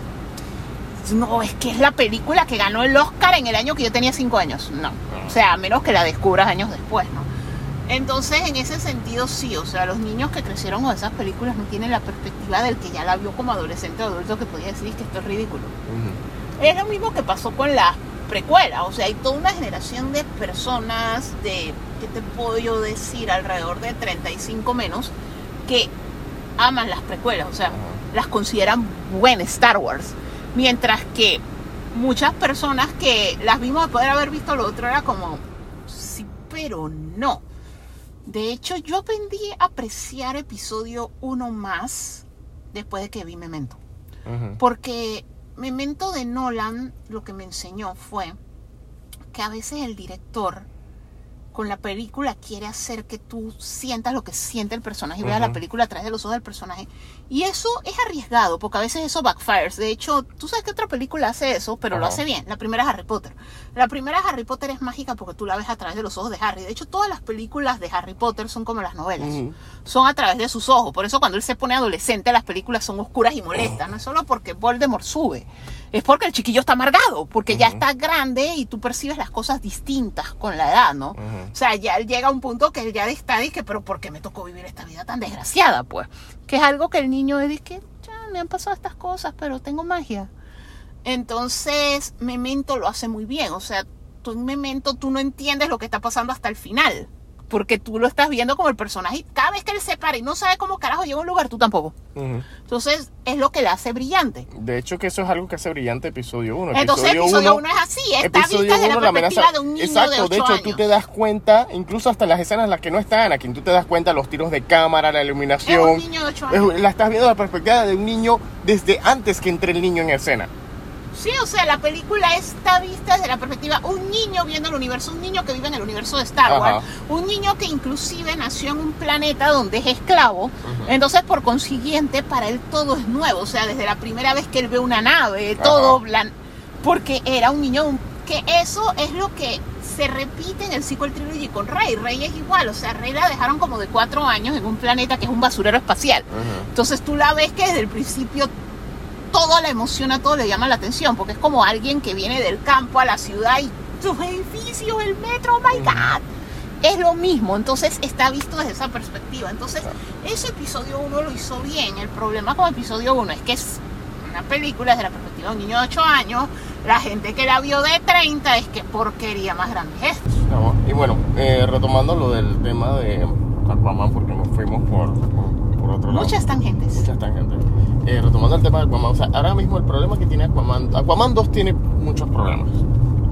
[1.12, 3.92] No, es que es la película que ganó el Oscar en el año que yo
[3.92, 4.70] tenía cinco años.
[4.70, 4.90] No.
[5.26, 7.24] O sea, a menos que la descubras años después, ¿no?
[7.88, 11.64] Entonces, en ese sentido, sí, o sea, los niños que crecieron con esas películas no
[11.64, 14.92] tienen la perspectiva del que ya la vio como adolescente o adulto que podía decir
[14.94, 15.62] que esto es ridículo.
[16.62, 17.94] Es lo mismo que pasó con las
[18.28, 23.30] precuelas, o sea, hay toda una generación de personas de, ¿qué te puedo yo decir?
[23.30, 25.10] Alrededor de 35 menos,
[25.68, 25.90] que
[26.58, 27.70] aman las precuelas, o sea,
[28.14, 28.86] las consideran
[29.18, 30.14] buen Star Wars.
[30.54, 31.40] Mientras que
[31.96, 35.38] muchas personas que las vimos después de haber visto lo otro era como,
[35.86, 37.42] sí, pero no.
[38.26, 42.24] De hecho, yo aprendí a apreciar episodio 1 más
[42.72, 43.76] después de que vi Memento.
[44.58, 45.26] Porque
[45.56, 48.32] Memento de Nolan lo que me enseñó fue
[49.34, 50.62] que a veces el director
[51.54, 55.40] con la película quiere hacer que tú sientas lo que siente el personaje y veas
[55.40, 56.88] la película a través de los ojos del personaje.
[57.30, 59.76] Y eso es arriesgado, porque a veces eso backfires.
[59.76, 62.44] De hecho, tú sabes que otra película hace eso, pero lo hace bien.
[62.48, 63.36] La primera es Harry Potter.
[63.76, 66.32] La primera Harry Potter es mágica porque tú la ves a través de los ojos
[66.32, 66.62] de Harry.
[66.62, 69.28] De hecho, todas las películas de Harry Potter son como las novelas.
[69.84, 70.92] Son a través de sus ojos.
[70.92, 73.88] Por eso cuando él se pone adolescente, las películas son oscuras y molestas.
[73.88, 75.46] No es solo porque Voldemort sube.
[75.94, 79.62] Es porque el chiquillo está amargado, porque ya está grande y tú percibes las cosas
[79.62, 81.10] distintas con la edad, ¿no?
[81.10, 84.10] O sea, ya llega un punto que él ya está y que, pero ¿por qué
[84.10, 85.84] me tocó vivir esta vida tan desgraciada?
[85.84, 86.08] Pues,
[86.48, 89.60] que es algo que el niño dice que ya me han pasado estas cosas, pero
[89.60, 90.28] tengo magia.
[91.04, 93.52] Entonces, Memento lo hace muy bien.
[93.52, 93.86] O sea,
[94.22, 97.08] tú en Memento tú no entiendes lo que está pasando hasta el final.
[97.54, 99.18] Porque tú lo estás viendo como el personaje.
[99.18, 101.26] Y cada vez que él se para y no sabe cómo carajo llega a un
[101.28, 101.94] lugar, tú tampoco.
[102.16, 104.48] Entonces, es lo que le hace brillante.
[104.58, 106.72] De hecho, que eso es algo que hace brillante episodio 1.
[106.74, 108.00] Entonces, episodio 1 es así.
[108.24, 110.62] Está vista desde la perspectiva de un niño Exacto, de 8 de hecho, años.
[110.64, 113.60] tú te das cuenta, incluso hasta las escenas en las que no está Anakin, tú
[113.60, 115.90] te das cuenta los tiros de cámara, la iluminación.
[115.90, 116.74] Es un niño de 8 años.
[116.74, 119.80] Es- la estás viendo desde la perspectiva de un niño desde antes que entre el
[119.80, 120.48] niño en escena.
[121.16, 125.12] Sí, o sea, la película está vista desde la perspectiva un niño viendo el universo,
[125.12, 126.86] un niño que vive en el universo de Star Wars, Ajá.
[127.08, 130.50] un niño que inclusive nació en un planeta donde es esclavo,
[130.88, 134.58] entonces por consiguiente para él todo es nuevo, o sea, desde la primera vez que
[134.58, 136.32] él ve una nave, todo blan-
[136.82, 137.96] porque era un niño
[138.26, 139.60] que eso es lo que
[139.96, 143.28] se repite en el sequel trilogy con Rey, Rey es igual, o sea, Rey la
[143.28, 146.24] dejaron como de cuatro años en un planeta que es un basurero espacial.
[146.70, 148.48] Entonces tú la ves que desde el principio
[149.34, 152.62] todo la emociona, todo le llama la atención, porque es como alguien que viene del
[152.62, 153.68] campo a la ciudad y
[154.00, 156.22] sus edificios, el metro, oh my god.
[156.84, 159.50] Es lo mismo, entonces está visto desde esa perspectiva.
[159.50, 159.82] Entonces,
[160.24, 161.98] ese episodio 1 lo hizo bien.
[161.98, 163.80] El problema con episodio 1 es que es
[164.30, 166.44] una película desde la perspectiva de un niño de 8 años.
[166.86, 170.30] La gente que la vio de 30 es que porquería más grande es esto.
[170.48, 173.26] No, Y bueno, eh, retomando lo del tema de
[173.68, 176.24] Aquaman, porque nos fuimos por, por, por otro lado.
[176.24, 176.96] Muchas tangentes.
[176.96, 177.58] Muchas tangentes.
[178.06, 180.94] Eh, retomando el tema de Aquaman, o sea, ahora mismo el problema que tiene Aquaman,
[180.94, 182.68] Aquaman 2 tiene muchos problemas.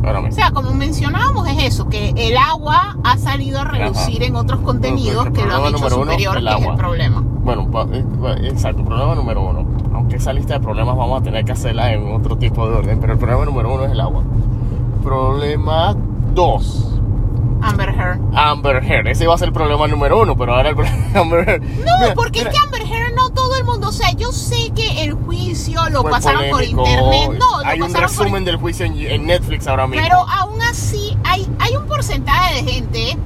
[0.04, 4.24] Ahora O sea, como mencionábamos, es eso, que el agua ha salido a relucir Ajá.
[4.26, 7.22] en otros contenidos que lo han hecho uno, superior, que es el problema.
[7.44, 8.04] Bueno, eh,
[8.44, 9.64] exacto, problema número uno.
[9.94, 12.98] Aunque esa lista de problemas vamos a tener que hacerla en otro tipo de orden,
[13.00, 14.22] pero el problema número uno es el agua.
[15.04, 15.94] Problema
[16.34, 16.91] dos,
[17.62, 18.20] Amber Heard.
[18.34, 19.06] Amber Heard.
[19.08, 21.62] Ese iba a ser el problema número uno, pero ahora el problema Amber Heard.
[21.62, 24.32] No, Mira, porque mira, es que Amber Heard no todo el mundo, o sea, yo
[24.32, 26.82] sé que el juicio lo fue pasaron polémico.
[26.82, 29.86] por internet, no, lo Hay un pasaron por resumen del juicio en, en Netflix ahora
[29.86, 30.04] mismo.
[30.04, 33.18] Pero aún así hay, hay un porcentaje de gente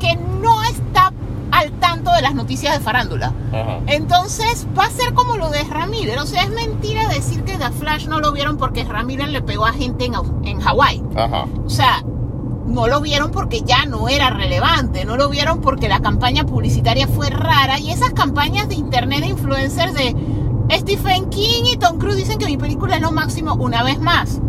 [0.00, 1.12] que no está
[1.50, 3.32] al tanto de las noticias de farándula.
[3.52, 3.78] Ajá.
[3.86, 6.18] Entonces va a ser como lo de Ramírez.
[6.20, 9.64] O sea, es mentira decir que The Flash no lo vieron porque Ramírez le pegó
[9.64, 11.00] a gente en, en Hawái.
[11.64, 12.02] O sea,
[12.66, 17.06] no lo vieron porque ya no era relevante, no lo vieron porque la campaña publicitaria
[17.06, 20.16] fue rara y esas campañas de internet de influencers de
[20.70, 24.40] Stephen King y Tom Cruise dicen que mi película es lo máximo una vez más.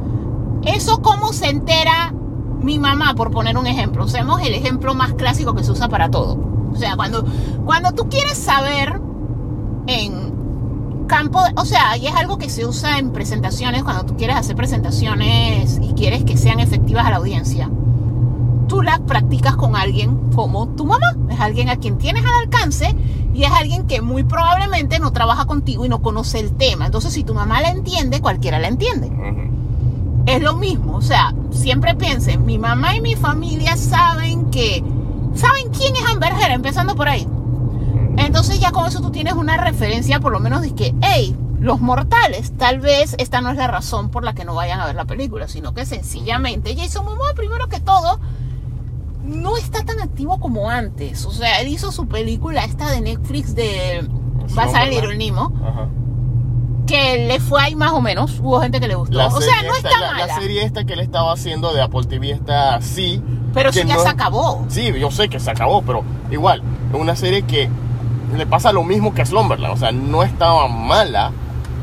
[0.63, 2.13] Eso cómo se entera
[2.61, 4.05] mi mamá, por poner un ejemplo.
[4.05, 6.38] Usemos el ejemplo más clásico que se usa para todo.
[6.74, 7.24] O sea, cuando,
[7.63, 8.99] cuando tú quieres saber
[9.88, 14.36] en campo, o sea, y es algo que se usa en presentaciones, cuando tú quieres
[14.36, 17.70] hacer presentaciones y quieres que sean efectivas a la audiencia,
[18.68, 21.16] tú las practicas con alguien como tu mamá.
[21.30, 22.95] Es alguien a quien tienes al alcance
[23.34, 26.86] y es alguien que muy probablemente no trabaja contigo y no conoce el tema.
[26.86, 29.11] Entonces, si tu mamá la entiende, cualquiera la entiende.
[30.26, 34.84] Es lo mismo, o sea, siempre piensen, mi mamá y mi familia saben que,
[35.36, 37.28] saben quién es Amber Heard, empezando por ahí.
[38.18, 41.80] Entonces ya con eso tú tienes una referencia, por lo menos de que, hey, los
[41.80, 44.95] mortales, tal vez esta no es la razón por la que no vayan a ver
[44.95, 48.20] la película, sino que sencillamente Jason Momoa, primero que todo,
[49.26, 51.26] no está tan activo como antes.
[51.26, 54.07] O sea, él hizo su película esta de Netflix de
[54.47, 54.89] Sí.
[54.89, 55.88] Little Nemo, Ajá.
[56.88, 59.17] que le fue ahí más o menos, hubo gente que le gustó.
[59.17, 60.28] La o sea, no esta- está la, mala.
[60.28, 63.21] la serie esta que él estaba haciendo de Apple TV está así.
[63.53, 64.65] Pero que eso ya no- se acabó.
[64.67, 66.61] Sí, yo sé que se acabó, pero igual,
[66.93, 67.69] es una serie que
[68.36, 69.73] le pasa lo mismo que a Slumberland.
[69.73, 71.32] O sea, no estaba mala,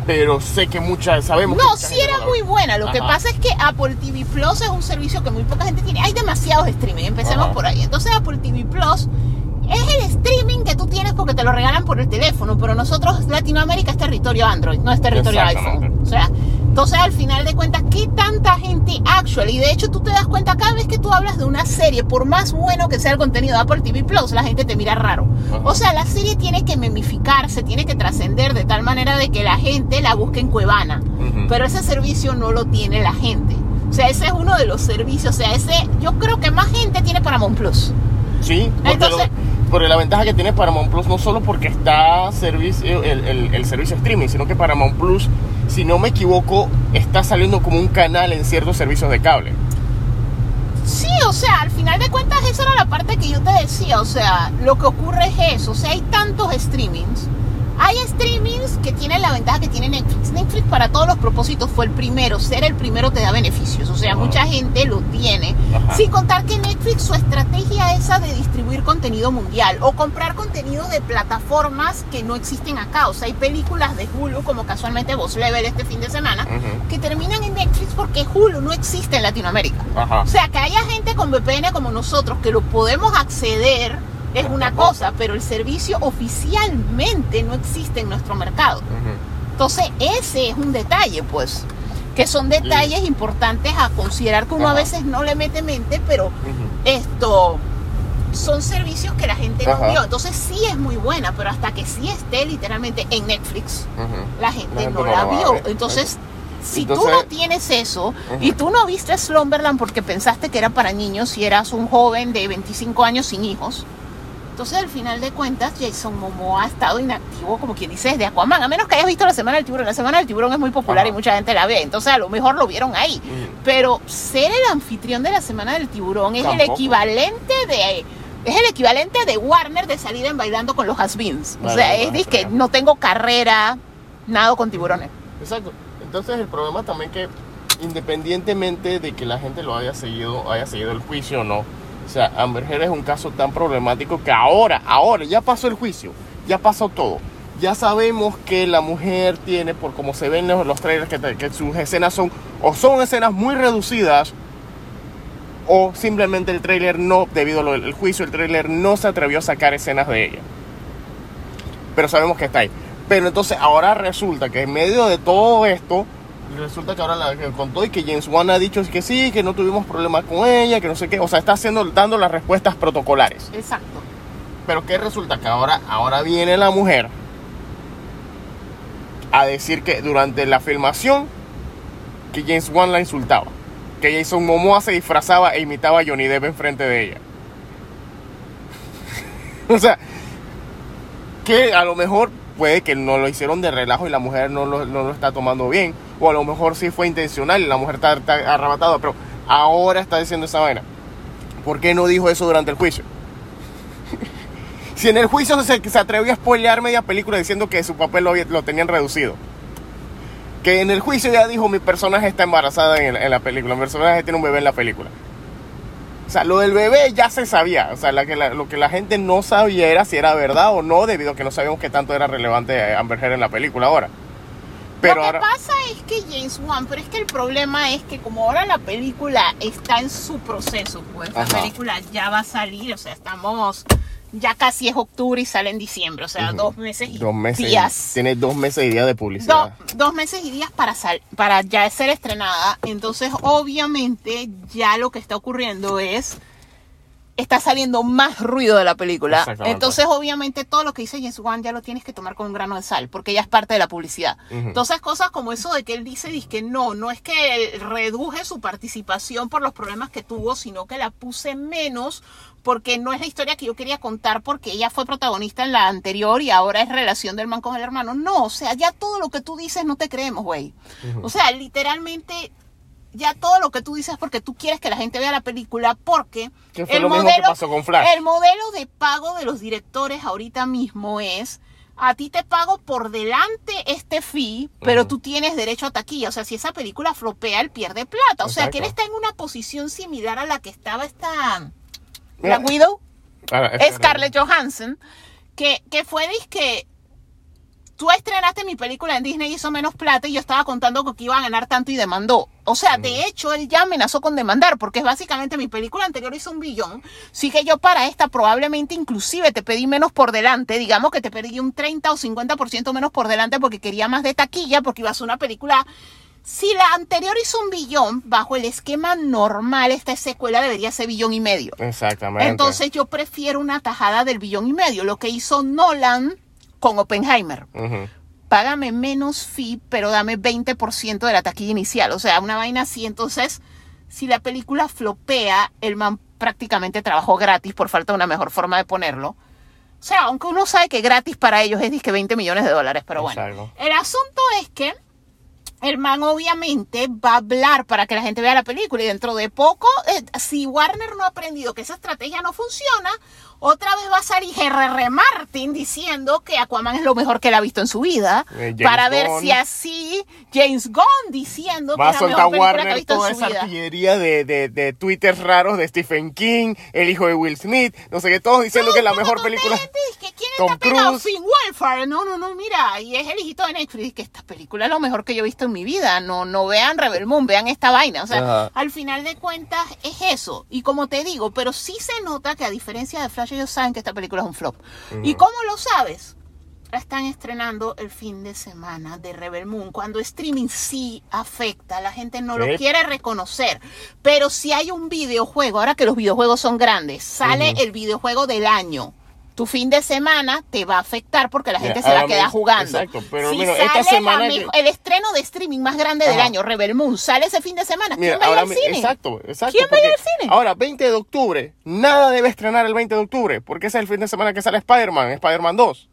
[0.06, 2.78] pero sé que muchas, sabemos que No, mucha sí era no muy buena.
[2.78, 5.82] Lo que pasa es que Apple TV Plus es un servicio que muy poca gente
[5.82, 6.00] tiene.
[6.00, 7.54] Hay demasiados streaming, empecemos Ajá.
[7.54, 7.82] por ahí.
[7.82, 9.08] Entonces Apple TV Plus
[9.70, 13.26] es el streaming que tú tienes porque te lo regalan por el teléfono, pero nosotros,
[13.28, 16.00] Latinoamérica es territorio Android, no es territorio iPhone.
[16.02, 16.30] O sea,
[16.72, 19.50] entonces al final de cuentas, ¿qué tanta gente actual?
[19.50, 22.02] Y de hecho tú te das cuenta cada vez que tú hablas de una serie,
[22.02, 24.94] por más bueno que sea el contenido de Apple TV Plus, la gente te mira
[24.94, 25.26] raro.
[25.50, 25.60] Ajá.
[25.64, 29.44] O sea, la serie tiene que memificarse, tiene que trascender de tal manera de que
[29.44, 31.02] la gente la busque en Cuevana.
[31.46, 33.54] Pero ese servicio no lo tiene la gente.
[33.90, 35.34] O sea, ese es uno de los servicios.
[35.34, 37.92] O sea, ese, yo creo que más gente tiene Paramount Plus.
[38.40, 43.02] Sí, Entonces- lo- porque la ventaja que tiene Paramount Plus no solo porque está servicio,
[43.02, 45.28] el, el- el servicio streaming, sino que Paramount Plus,
[45.66, 49.52] si no me equivoco, está saliendo como un canal en ciertos servicios de cable.
[50.84, 54.00] Sí, o sea, al final de cuentas esa era la parte que yo te decía.
[54.00, 55.70] O sea, lo que ocurre es eso.
[55.72, 57.28] O sea, hay tantos streamings.
[57.78, 60.30] Hay streamings que tienen la ventaja que tiene Netflix.
[60.30, 62.38] Netflix para todos los propósitos fue el primero.
[62.40, 63.88] Ser el primero te da beneficios.
[63.90, 65.54] O sea, mucha gente lo tiene.
[65.74, 65.94] Ajá.
[65.96, 71.00] Sin contar que Netflix, su estrategia esa de distribuir contenido mundial o comprar contenido de
[71.00, 73.08] plataformas que no existen acá.
[73.08, 76.88] O sea, hay películas de Hulu, como casualmente Boss Level este fin de semana, Ujú.
[76.88, 79.82] que terminan en Netflix porque Hulu no existe en Latinoamérica.
[79.96, 80.20] Ajá.
[80.22, 83.98] O sea, que haya gente con VPN como nosotros que lo podemos acceder
[84.34, 88.82] es una cosa, pero el servicio oficialmente no existe en nuestro mercado.
[89.52, 91.64] Entonces, ese es un detalle, pues,
[92.16, 96.30] que son detalles importantes a considerar que uno a veces no le mete mente, pero
[96.84, 97.58] esto
[98.32, 100.04] son servicios que la gente no vio.
[100.04, 103.86] Entonces, sí es muy buena, pero hasta que sí esté literalmente en Netflix,
[104.40, 105.60] la gente La gente no no la vio.
[105.66, 106.18] Entonces,
[106.62, 110.92] si tú no tienes eso y tú no viste Slumberland porque pensaste que era para
[110.92, 113.84] niños y eras un joven de 25 años sin hijos,
[114.52, 118.62] entonces al final de cuentas Jason Momoa ha estado inactivo, como quien dice, desde Aquaman.
[118.62, 119.86] A menos que hayas visto La Semana del Tiburón.
[119.86, 121.08] La Semana del Tiburón es muy popular Ajá.
[121.08, 121.80] y mucha gente la ve.
[121.80, 123.16] Entonces a lo mejor lo vieron ahí.
[123.16, 123.52] Ujú.
[123.64, 126.74] Pero ser el anfitrión de La Semana del Tiburón es el Tampoco.
[126.74, 128.04] equivalente de...
[128.44, 131.58] Es el equivalente de Warner de salir en bailando con los has-beens.
[131.64, 133.78] O sea, es de que no tengo carrera,
[134.26, 135.08] nado con tiburones.
[135.40, 135.72] Exacto.
[136.02, 137.28] Entonces el problema también que
[137.80, 141.64] independientemente de que la gente lo haya seguido, haya seguido el juicio o no,
[142.04, 145.74] o sea, Amber Heard es un caso tan problemático que ahora, ahora ya pasó el
[145.74, 146.12] juicio,
[146.46, 147.18] ya pasó todo.
[147.60, 151.76] Ya sabemos que la mujer tiene, por como se ven los, trailers, que, que sus
[151.76, 152.30] escenas son
[152.60, 154.34] o son escenas muy reducidas
[155.68, 159.74] o simplemente el trailer no, debido al juicio, el trailer no se atrevió a sacar
[159.74, 160.38] escenas de ella.
[161.94, 162.70] Pero sabemos que está ahí.
[163.08, 166.06] Pero entonces ahora resulta que en medio de todo esto,
[166.58, 169.42] resulta que ahora la que contó y que James Wan ha dicho que sí, que
[169.42, 171.20] no tuvimos problemas con ella, que no sé qué.
[171.20, 173.50] O sea, está haciendo, dando las respuestas protocolares.
[173.54, 174.00] Exacto.
[174.66, 175.38] Pero ¿qué resulta?
[175.38, 177.08] Que ahora, ahora viene la mujer
[179.32, 181.26] a decir que durante la filmación
[182.32, 183.46] que James Wan la insultaba.
[184.00, 187.18] Que Jason Momoa se disfrazaba e imitaba a Johnny Depp enfrente de ella.
[189.68, 189.98] o sea,
[191.44, 194.64] que a lo mejor puede que no lo hicieron de relajo y la mujer no
[194.66, 195.94] lo, no lo está tomando bien.
[196.20, 198.98] O a lo mejor sí fue intencional y la mujer está, arrebatada.
[198.98, 199.14] Pero
[199.48, 200.82] ahora está diciendo esa vaina.
[201.64, 203.04] ¿Por qué no dijo eso durante el juicio?
[204.94, 208.22] Si en el juicio se, se atrevió a spoilear media película diciendo que su papel
[208.22, 209.34] lo, lo tenían reducido.
[210.62, 214.22] Que en el juicio ya dijo mi personaje está embarazada en la película, mi personaje
[214.22, 215.08] tiene un bebé en la película.
[216.26, 217.90] O sea, lo del bebé ya se sabía.
[217.92, 220.72] O sea, la que la- lo que la gente no sabía era si era verdad
[220.74, 223.40] o no, debido a que no sabíamos qué tanto era relevante eh, Amber Heard en
[223.40, 224.08] la película ahora.
[225.02, 225.40] Pero lo que ahora...
[225.40, 228.78] pasa es que James Wan, pero es que el problema es que como ahora la
[228.78, 233.84] película está en su proceso, pues la película ya va a salir, o sea, estamos,
[234.32, 237.66] ya casi es octubre y sale en diciembre, o sea, dos meses y Dos meses.
[237.66, 238.10] días.
[238.14, 239.74] Tiene dos meses y días de Do- publicidad.
[239.94, 242.78] dos meses y días para, sal- para ya ser estrenada.
[242.84, 246.38] Entonces, obviamente, ya lo que está ocurriendo es.
[247.34, 249.46] Está saliendo más ruido de la película.
[249.64, 252.52] Entonces, obviamente, todo lo que dice James Wan ya lo tienes que tomar con un
[252.52, 254.36] grano de sal, porque ya es parte de la publicidad.
[254.50, 257.80] Entonces, cosas como eso de que él dice, dice que no, no es que él
[257.80, 262.22] reduje su participación por los problemas que tuvo, sino que la puse menos
[262.62, 265.88] porque no es la historia que yo quería contar porque ella fue protagonista en la
[265.88, 268.14] anterior y ahora es relación del man con el hermano.
[268.14, 270.74] No, o sea, ya todo lo que tú dices no te creemos, güey.
[271.22, 272.52] O sea, literalmente
[273.12, 275.96] ya todo lo que tú dices porque tú quieres que la gente vea la película
[276.02, 278.08] porque Que fue lo mismo que pasó con Flash.
[278.16, 281.60] el modelo de pago de los directores ahorita mismo es
[281.96, 286.30] a ti te pago por delante este fee, pero tú tienes derecho a taquilla.
[286.30, 288.46] O sea, si esa película flopea, él pierde plata.
[288.46, 291.70] O sea, que él está en una posición similar a la que estaba esta
[292.42, 293.00] Black Widow,
[293.50, 294.98] ahora, Scarlett Johansson,
[295.54, 296.86] que, que fue que
[298.02, 301.22] tú estrenaste mi película en Disney y hizo menos plata y yo estaba contando que
[301.22, 302.48] iba a ganar tanto y demandó.
[302.64, 306.34] O sea, de hecho, él ya amenazó con demandar porque es básicamente mi película anterior
[306.34, 307.00] hizo un billón.
[307.30, 311.30] Sí que yo para esta probablemente inclusive te pedí menos por delante, digamos que te
[311.30, 315.10] pedí un 30 o 50% menos por delante porque quería más de taquilla porque iba
[315.10, 315.86] a ser una película...
[316.42, 321.32] Si la anterior hizo un billón, bajo el esquema normal, esta secuela debería ser billón
[321.32, 321.72] y medio.
[321.78, 322.48] Exactamente.
[322.48, 326.36] Entonces yo prefiero una tajada del billón y medio, lo que hizo Nolan
[326.80, 327.66] con Oppenheimer.
[328.48, 332.10] Págame menos fee, pero dame 20% de la taquilla inicial.
[332.12, 333.06] O sea, una vaina así.
[333.06, 333.62] Entonces,
[334.08, 338.76] si la película flopea, el man prácticamente trabajó gratis, por falta de una mejor forma
[338.76, 339.28] de ponerlo.
[339.28, 343.04] O sea, aunque uno sabe que gratis para ellos es disque 20 millones de dólares,
[343.06, 343.40] pero bueno.
[343.40, 343.72] Exacto.
[343.78, 344.92] El asunto es que
[345.82, 345.98] el
[346.30, 349.88] obviamente va a hablar para que la gente vea la película y dentro de poco,
[350.06, 353.10] eh, si Warner no ha aprendido que esa estrategia no funciona,
[353.64, 355.10] otra vez va a salir R.R.
[355.10, 358.74] Martin diciendo que Aquaman es lo mejor que él ha visto en su vida, Eh,
[358.82, 359.40] para ver Gunn.
[359.40, 362.94] si así James Gunn diciendo Va a que es la mejor película que ha Warner
[362.96, 363.60] visto toda en su esa vida.
[363.62, 368.20] artillería de, de, de tweets raros de Stephen King, el hijo de Will Smith, no
[368.20, 369.76] sé qué, todos diciendo que es la mejor película.
[369.78, 371.08] Gente, que ¿Quién Tom está pegado?
[371.10, 371.22] Cruise.
[371.22, 372.08] Finn Wolfhard.
[372.08, 373.00] No, no, no, mira.
[373.00, 374.12] Y es el hijito de Netflix.
[374.14, 376.18] Que esta película es lo mejor que yo he visto en mi vida.
[376.20, 378.24] No, no vean Rebel Moon, vean esta vaina.
[378.24, 378.70] O sea, Ajá.
[378.74, 380.66] al final de cuentas es eso.
[380.68, 383.92] Y como te digo, pero sí se nota que a diferencia de Flash, ellos saben
[383.92, 384.76] que esta película es un flop.
[385.22, 386.36] ¿Y cómo lo sabes?
[386.90, 392.12] La están estrenando el fin de semana de Rebel Moon, cuando streaming sí afecta, la
[392.12, 393.80] gente no lo quiere reconocer.
[394.20, 398.66] Pero si hay un videojuego, ahora que los videojuegos son grandes, sale el videojuego del
[398.66, 399.14] año.
[399.54, 402.26] Tu fin de semana te va a afectar porque la Mira, gente se va a
[402.26, 402.98] quedar jugando.
[402.98, 406.40] exacto, pero si mira, sale esta semana que- el estreno de streaming más grande del
[406.40, 408.16] año, Rebel Moon, sale ese fin de semana.
[408.16, 408.96] Mira, ¿Quién va a ir ahora al cine?
[408.98, 409.76] Exacto, exacto.
[409.76, 410.54] ¿Quién va a ir porque al cine?
[410.54, 414.08] Ahora, 20 de octubre, nada debe estrenar el 20 de octubre, porque ese es el
[414.08, 416.08] fin de semana que sale Spider-Man, Spider-Man 2.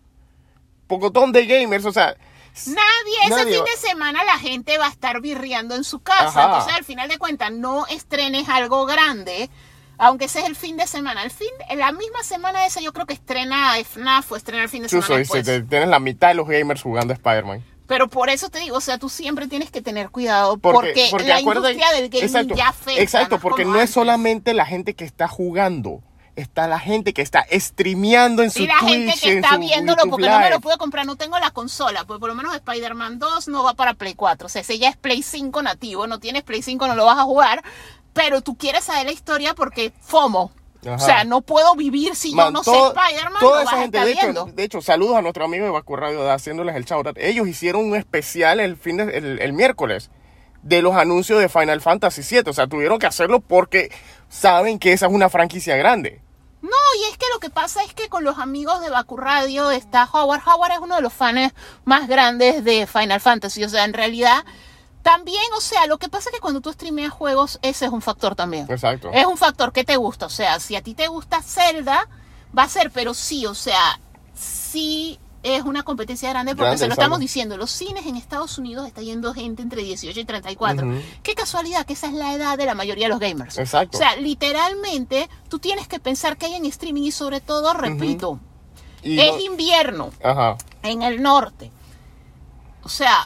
[0.88, 2.16] Pocotón de gamers, o sea,
[2.66, 6.00] Nadie, ese Nadie fin va- de semana la gente va a estar birriando en su
[6.00, 6.26] casa.
[6.28, 6.46] Ajá.
[6.46, 9.50] Entonces, al final de cuentas, no estrenes algo grande,
[10.00, 11.24] aunque ese es el fin de semana.
[11.24, 14.70] El fin, en la misma semana esa yo creo que estrena FNAF o estrena el
[14.70, 15.46] fin de semana chuzo, después.
[15.46, 17.64] dice, te- tienes la mitad de los gamers jugando Spider-Man.
[17.86, 21.08] Pero por eso te digo, o sea, tú siempre tienes que tener cuidado Porque, porque,
[21.10, 23.02] porque la industria del gaming exacto, ya afecta.
[23.02, 26.04] Exacto, porque no es solamente la gente que está jugando,
[26.36, 29.98] está la gente que está streameando en su Y la Twitch, gente que está viéndolo
[30.04, 32.54] YouTube porque no me lo pude comprar, no tengo la consola, pues por lo menos
[32.56, 36.06] Spider-Man 2 no va para Play 4, o sea, ese ya es Play 5 nativo,
[36.08, 37.64] no tienes Play 5, no lo vas a jugar,
[38.22, 40.52] pero tú quieres saber la historia porque FOMO.
[40.86, 40.96] Ajá.
[40.96, 44.00] O sea, no puedo vivir si Man, yo no todo- sé Spider-Man, Toda esa gente,
[44.00, 44.46] de hecho, viendo.
[44.46, 47.18] de hecho, saludos a nuestro amigo de Bacu Radio haciéndoles el shout out.
[47.18, 50.10] Ellos hicieron un especial el fin de- el, el miércoles
[50.64, 52.50] de los anuncios de Final Fantasy VII.
[52.50, 53.90] O sea, tuvieron que hacerlo porque
[54.30, 56.22] saben que esa es una franquicia grande.
[56.62, 56.70] No,
[57.02, 60.04] y es que lo que pasa es que con los amigos de Baku Radio está
[60.12, 60.42] Howard.
[60.46, 61.54] Howard es uno de los fans
[61.86, 63.64] más grandes de Final Fantasy.
[63.64, 64.44] O sea, en realidad,
[65.02, 68.02] también, o sea, lo que pasa es que cuando tú streameas juegos, ese es un
[68.02, 68.66] factor también.
[68.70, 69.10] Exacto.
[69.14, 70.26] Es un factor que te gusta.
[70.26, 72.08] O sea, si a ti te gusta Zelda,
[72.58, 74.00] va a ser, pero sí, o sea,
[74.36, 77.02] sí es una competencia grande porque Grande, se lo exacto.
[77.02, 77.56] estamos diciendo.
[77.56, 80.86] Los cines en Estados Unidos está yendo gente entre 18 y 34.
[80.86, 81.02] Ujú.
[81.24, 83.58] Qué casualidad que esa es la edad de la mayoría de los gamers.
[83.58, 83.98] Exacto.
[83.98, 88.40] O sea, literalmente tú tienes que pensar que hay en streaming y sobre todo, repito,
[89.02, 90.58] Y es no- invierno Ajá.
[90.84, 91.72] en el norte.
[92.84, 93.26] O sea,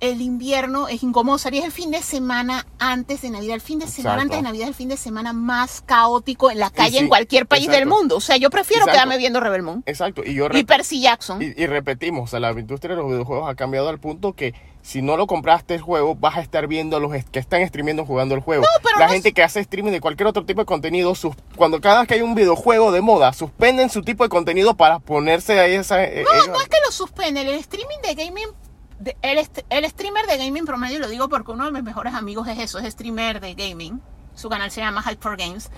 [0.00, 1.38] el invierno es incómodo.
[1.38, 3.54] Sería el fin de semana antes de Navidad.
[3.54, 4.22] El fin de semana Exacto.
[4.22, 7.08] antes de Navidad es el fin de semana más caótico en la calle sí, en
[7.08, 7.78] cualquier país exacto.
[7.80, 8.16] del mundo.
[8.16, 8.96] O sea, yo prefiero Exacto.
[8.96, 10.22] quedarme viendo Rebel Moon Exacto.
[10.24, 11.42] Y yo y Percy Jackson.
[11.42, 14.54] y, y repetimos, o sea, la industria de los videojuegos ha cambiado al punto que
[14.82, 18.06] si no lo compraste el juego, vas a estar viendo a los que están streamiendo
[18.06, 18.64] jugando el juego.
[18.82, 21.82] pero la no gente que hace streaming de cualquier otro tipo de contenido, sus, cuando
[21.82, 25.60] cada vez que hay un videojuego de moda, suspenden su tipo de contenido para ponerse
[25.60, 26.02] ahí esa...
[26.02, 27.46] eh, No, ellos- no es que lo suspenden.
[27.46, 28.48] El streaming de gaming,
[29.00, 29.38] de- el,
[29.70, 32.78] el streamer de gaming promedio, lo digo porque uno de mis mejores amigos es eso,
[32.78, 34.00] es streamer de gaming.
[34.34, 35.70] Su canal se llama Hyper Games.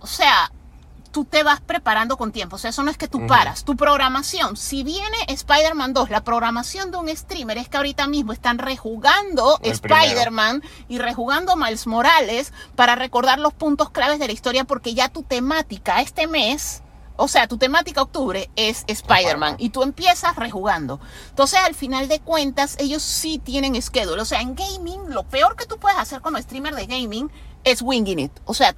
[0.00, 0.52] O sea,
[1.10, 2.56] tú te vas preparando con tiempo.
[2.56, 3.64] O sea, eso no es que tú paras.
[3.64, 8.32] Tu programación, si viene Spider-Man 2, la programación de un streamer es que ahorita mismo
[8.34, 9.58] están rejugando.
[10.10, 15.08] Spider-Man y rejugando Miles Morales para recordar los puntos claves de la historia porque ya
[15.08, 16.82] tu temática este mes...
[17.16, 21.00] O sea, tu temática octubre es Spider-Man y tú empiezas rejugando.
[21.30, 24.20] Entonces, al final de cuentas, ellos sí tienen schedule.
[24.20, 27.30] O sea, en gaming, lo peor que tú puedes hacer como streamer de gaming
[27.64, 28.32] es winging it.
[28.44, 28.76] O sea,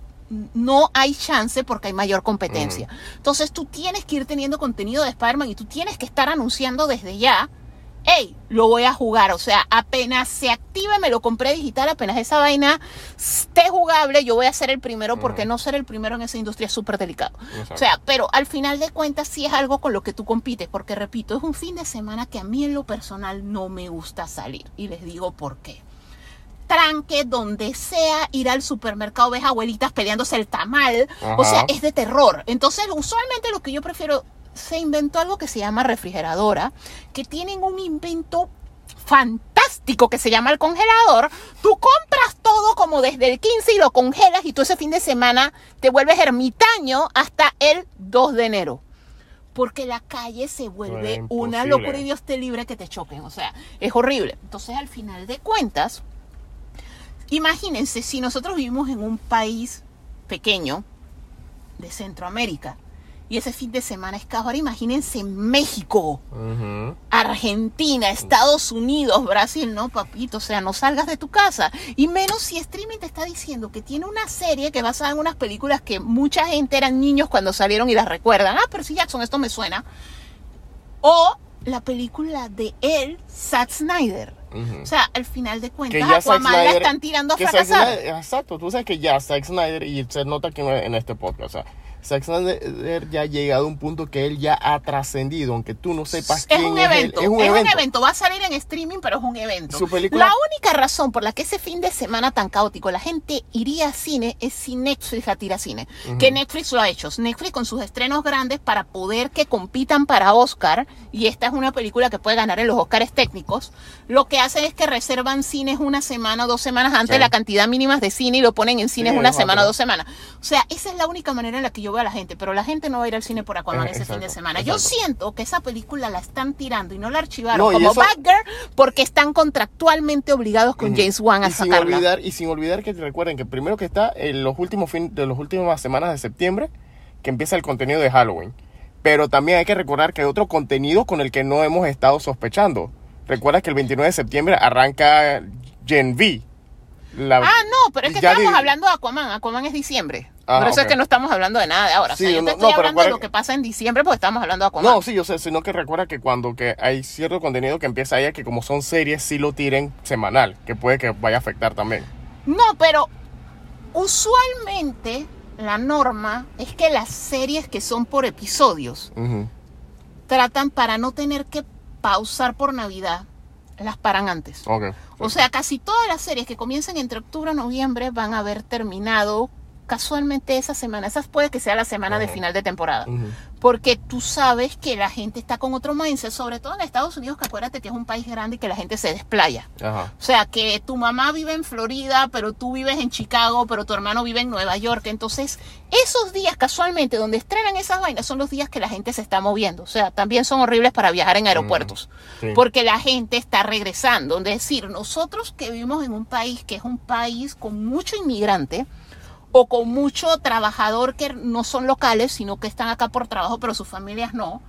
[0.55, 2.89] no hay chance porque hay mayor competencia.
[3.17, 6.87] Entonces, tú tienes que ir teniendo contenido de Spider-Man y tú tienes que estar anunciando
[6.87, 7.49] desde ya.
[8.11, 9.33] Hey, lo voy a jugar.
[9.33, 12.81] O sea, apenas se active, me lo compré digital, apenas esa vaina
[13.19, 16.39] esté jugable, yo voy a ser el primero porque no ser el primero en esa
[16.39, 17.37] industria es súper delicado.
[17.51, 17.75] Exacto.
[17.75, 20.69] O sea, pero al final de cuentas sí es algo con lo que tú compites,
[20.69, 23.91] porque repito, es un fin de semana que a mí en lo personal no me
[23.91, 24.65] gusta salir.
[24.79, 25.83] Y les digo por qué.
[26.67, 31.09] Tranque, donde sea, ir al supermercado, ves abuelitas peleándose el tamal.
[31.37, 32.43] O sea, es de terror.
[32.47, 34.25] Entonces, usualmente lo que yo prefiero,
[34.59, 36.73] se inventó algo que se llama refrigeradora,
[37.13, 38.51] que tienen un invento
[39.05, 41.31] fantástico que se llama el congelador.
[41.63, 45.01] Tú compras todo como desde el 15 y lo congelas y tú ese fin de
[45.01, 48.81] semana te vuelves ermitaño hasta el 2 de enero.
[49.55, 53.23] Porque la calle se vuelve una locura y Dios te libre que te choquen.
[53.23, 54.39] O sea, es horrible.
[54.43, 56.03] Entonces, al final de cuentas,
[57.31, 59.83] imagínense si nosotros vivimos en un país
[60.29, 60.85] pequeño
[61.79, 62.77] de Centroamérica
[63.31, 64.47] Y ese fin de semana es caos.
[64.47, 66.21] Ahora imagínense México.
[67.11, 71.71] Argentina, Estados Unidos, Brasil, no, papito, o sea, no salgas de tu casa.
[71.97, 75.37] Y menos si streaming te está diciendo que tiene una serie que basada en unas
[75.37, 78.57] películas que mucha gente eran niños cuando salieron y las recuerdan.
[78.57, 79.85] Ah, pero si Jackson, esto me suena.
[81.01, 84.35] O la película de él, Zack Snyder.
[84.83, 87.87] O sea, al final de Que cuentas, ya Aquaman la están tirando a que fracasar.
[87.99, 91.15] Snyder- exacto, tú sabes que ya Zack Snyder, y se nota aquí en, en este
[91.15, 91.65] podcast, o sea,
[92.09, 95.95] Zack Snyder ya ha llegado a un punto que él ya ha trascendido, aunque tú
[95.95, 96.93] no sepas Es quién un es él.
[96.93, 98.01] evento, Es un evento.
[98.01, 99.77] Va a salir en streaming, pero es un evento.
[99.79, 103.01] Su película- La única razón por la que ese fin de semana tan caótico la
[103.01, 105.87] gente iría a cine es si Netflix la tira a cine.
[106.19, 107.09] Que Netflix lo ha hecho.
[107.19, 111.73] Netflix con sus estrenos grandes para poder que compitan para Oscar, y esta es una
[111.73, 113.73] película que puede ganar en los Oscars técnicos,
[114.09, 117.21] lo que hacen es que reservan cines una semana o dos semanas antes Sí.
[117.21, 119.77] la cantidad mínima de cine y lo ponen en cines Sí, una semana o dos
[119.77, 120.07] semanas.
[120.41, 122.55] O sea, esa es la única manera en la que yo a la gente, pero
[122.55, 124.35] la gente no va a ir al cine por Aquaman Eh, ese fin de exacto,
[124.35, 124.61] semana.
[124.61, 128.01] Yo siento que esa película la están tirando y no la archivaron No, como eso-
[128.01, 128.45] Batgirl
[128.75, 131.97] porque están contractualmente obligados con James Wan a y sin sacarla.
[131.97, 135.27] olvidar y sin olvidar que recuerden que primero que está en los últimos fin de
[135.27, 136.71] las últimas semanas de septiembre
[137.23, 138.53] que empieza el contenido de Halloween
[139.03, 142.19] pero también hay que recordar que hay otro contenido con el que no hemos estado
[142.21, 142.91] sospechando
[143.27, 145.43] recuerda que el 29 de septiembre arranca
[145.87, 146.43] Gen V
[147.17, 149.31] La- Ah, no, pero es que ya estamos di- hablando de Aquaman.
[149.33, 150.31] Aquaman es diciembre.
[150.51, 152.17] Ah, Por eso es que no estamos hablando de nada de ahora.
[152.17, 153.61] Sí, o sea, yo no, te estoy no, pero hablando de lo que- pasa en
[153.61, 154.93] diciembre porque estamos hablando de Aquaman.
[154.95, 158.17] No, sí, yo sé, sino que recuerda que cuando que hay cierto contenido que empieza
[158.17, 161.75] allá que como son series sí lo tiren semanal, que puede que vaya a afectar
[161.75, 162.03] también.
[162.47, 163.09] No, pero
[163.93, 165.27] usualmente
[165.59, 169.13] la norma es que las series que son por episodios
[170.27, 171.65] tratan para no tener que
[172.01, 173.25] pausar por Navidad,
[173.79, 174.65] las paran antes.
[175.19, 178.63] O sea, casi todas las series que comiencen entre octubre y noviembre van a haber
[178.63, 179.51] terminado
[179.89, 181.09] casualmente esa semana.
[181.09, 183.07] Esas puede que sea la semana de final de temporada.
[183.59, 187.39] Porque tú sabes que la gente está con otro mindset, sobre todo en Estados Unidos,
[187.39, 189.69] que acuérdate que es un país grande y que la gente se desplaya.
[189.83, 190.13] Ajá.
[190.17, 193.95] O sea, que tu mamá vive en Florida, pero tú vives en Chicago, pero tu
[193.95, 195.07] hermano vive en Nueva York.
[195.07, 195.59] Entonces,
[195.91, 199.41] esos días casualmente donde estrenan esas vainas son los días que la gente se está
[199.41, 199.83] moviendo.
[199.83, 202.09] O sea, también son horribles para viajar en aeropuertos.
[202.41, 202.49] Sí.
[202.55, 204.39] Porque la gente está regresando.
[204.39, 208.87] Es decir, nosotros que vivimos en un país que es un país con mucho inmigrante
[209.53, 213.75] o con mucho trabajador que no son locales, sino que están acá por trabajo, pero
[213.75, 214.63] sus familias no.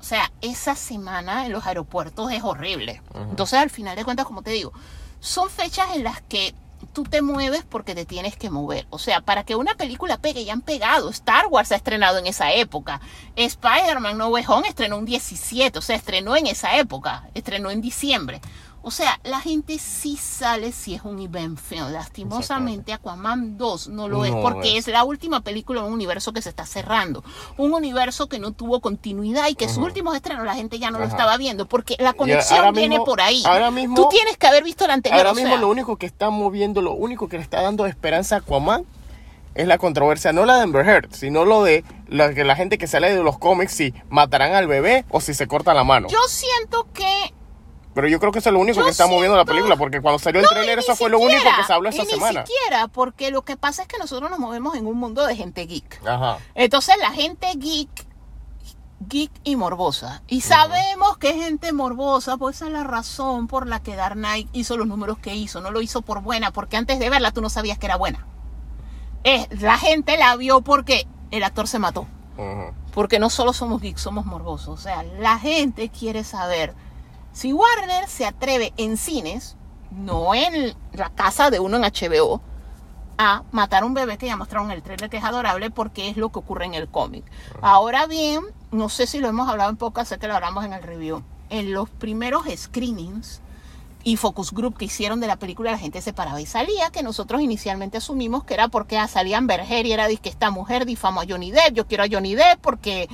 [0.00, 3.02] O sea, esa semana en los aeropuertos es horrible.
[3.14, 4.72] Entonces, al final de cuentas, como te digo,
[5.20, 6.54] son fechas en las que
[6.92, 8.86] tú te mueves porque te tienes que mover.
[8.90, 11.08] O sea, para que una película pegue, ya han pegado.
[11.10, 13.00] Star Wars ha estrenado en esa época.
[13.36, 17.28] Spider-Man No Way Home estrenó un 17, o sea, estrenó en esa época.
[17.34, 18.40] Estrenó en diciembre.
[18.82, 21.92] O sea, la gente sí sale si es un event film.
[21.92, 24.88] Lastimosamente, Aquaman 2 no lo es porque es.
[24.88, 27.22] es la última película en un universo que se está cerrando.
[27.56, 30.98] Un universo que no tuvo continuidad y que sus últimos estrenos la gente ya no
[30.98, 33.42] lo estaba viendo porque la conexión viene mismo- por ahí.
[33.46, 35.18] ahora mismo- Tú tienes que haber visto la anterior.
[35.18, 37.86] Ahora o mismo sea, lo único que está moviendo, lo único que le está dando
[37.86, 38.84] esperanza a Aquaman
[39.54, 42.78] es la controversia, no la de Amber Heard, sino lo de la, que la gente
[42.78, 46.08] que sale de los cómics si matarán al bebé o si se corta la mano.
[46.08, 47.34] Yo siento que
[47.94, 50.00] Pero yo creo que eso es lo único Yo que está moviendo la película, porque
[50.00, 52.40] cuando salió el No, trailer eso fue lo único que se habló esa y semana.
[52.40, 55.36] Ni siquiera, porque lo que pasa es que nosotros nos movemos en un mundo de
[55.36, 56.00] gente geek.
[56.06, 56.38] Ajá.
[56.54, 58.06] Entonces la gente geek,
[59.08, 60.22] geek y morbosa.
[60.26, 64.16] Y sabemos que es gente morbosa, pues esa es la razón por la que Dark
[64.16, 65.60] Knight hizo los números que hizo.
[65.60, 68.26] No lo hizo por buena, porque antes de verla tú no sabías que era buena.
[69.24, 72.06] Es, la gente la vio porque el actor se mató.
[72.92, 74.80] Porque no solo somos geeks, somos morbosos.
[74.80, 76.74] O sea, la gente quiere saber
[77.32, 79.56] si Warner se atreve en cines,
[79.90, 82.40] no en la casa de uno en HBO,
[83.18, 86.08] a matar a un bebé que ya mostraron en el trailer que es adorable porque
[86.08, 87.24] es lo que ocurre en el cómic.
[87.60, 90.72] Ahora bien, no sé si lo hemos hablado en poco, sé que lo hablamos en
[90.72, 91.22] el review.
[91.50, 93.42] En los primeros screenings
[94.04, 97.02] y focus group que hicieron de la película, la gente se paraba y salía, que
[97.02, 101.20] nosotros inicialmente asumimos que era porque ah, salían Berger y era que esta mujer difamó
[101.20, 103.08] a Johnny Depp, yo quiero a Johnny Depp porque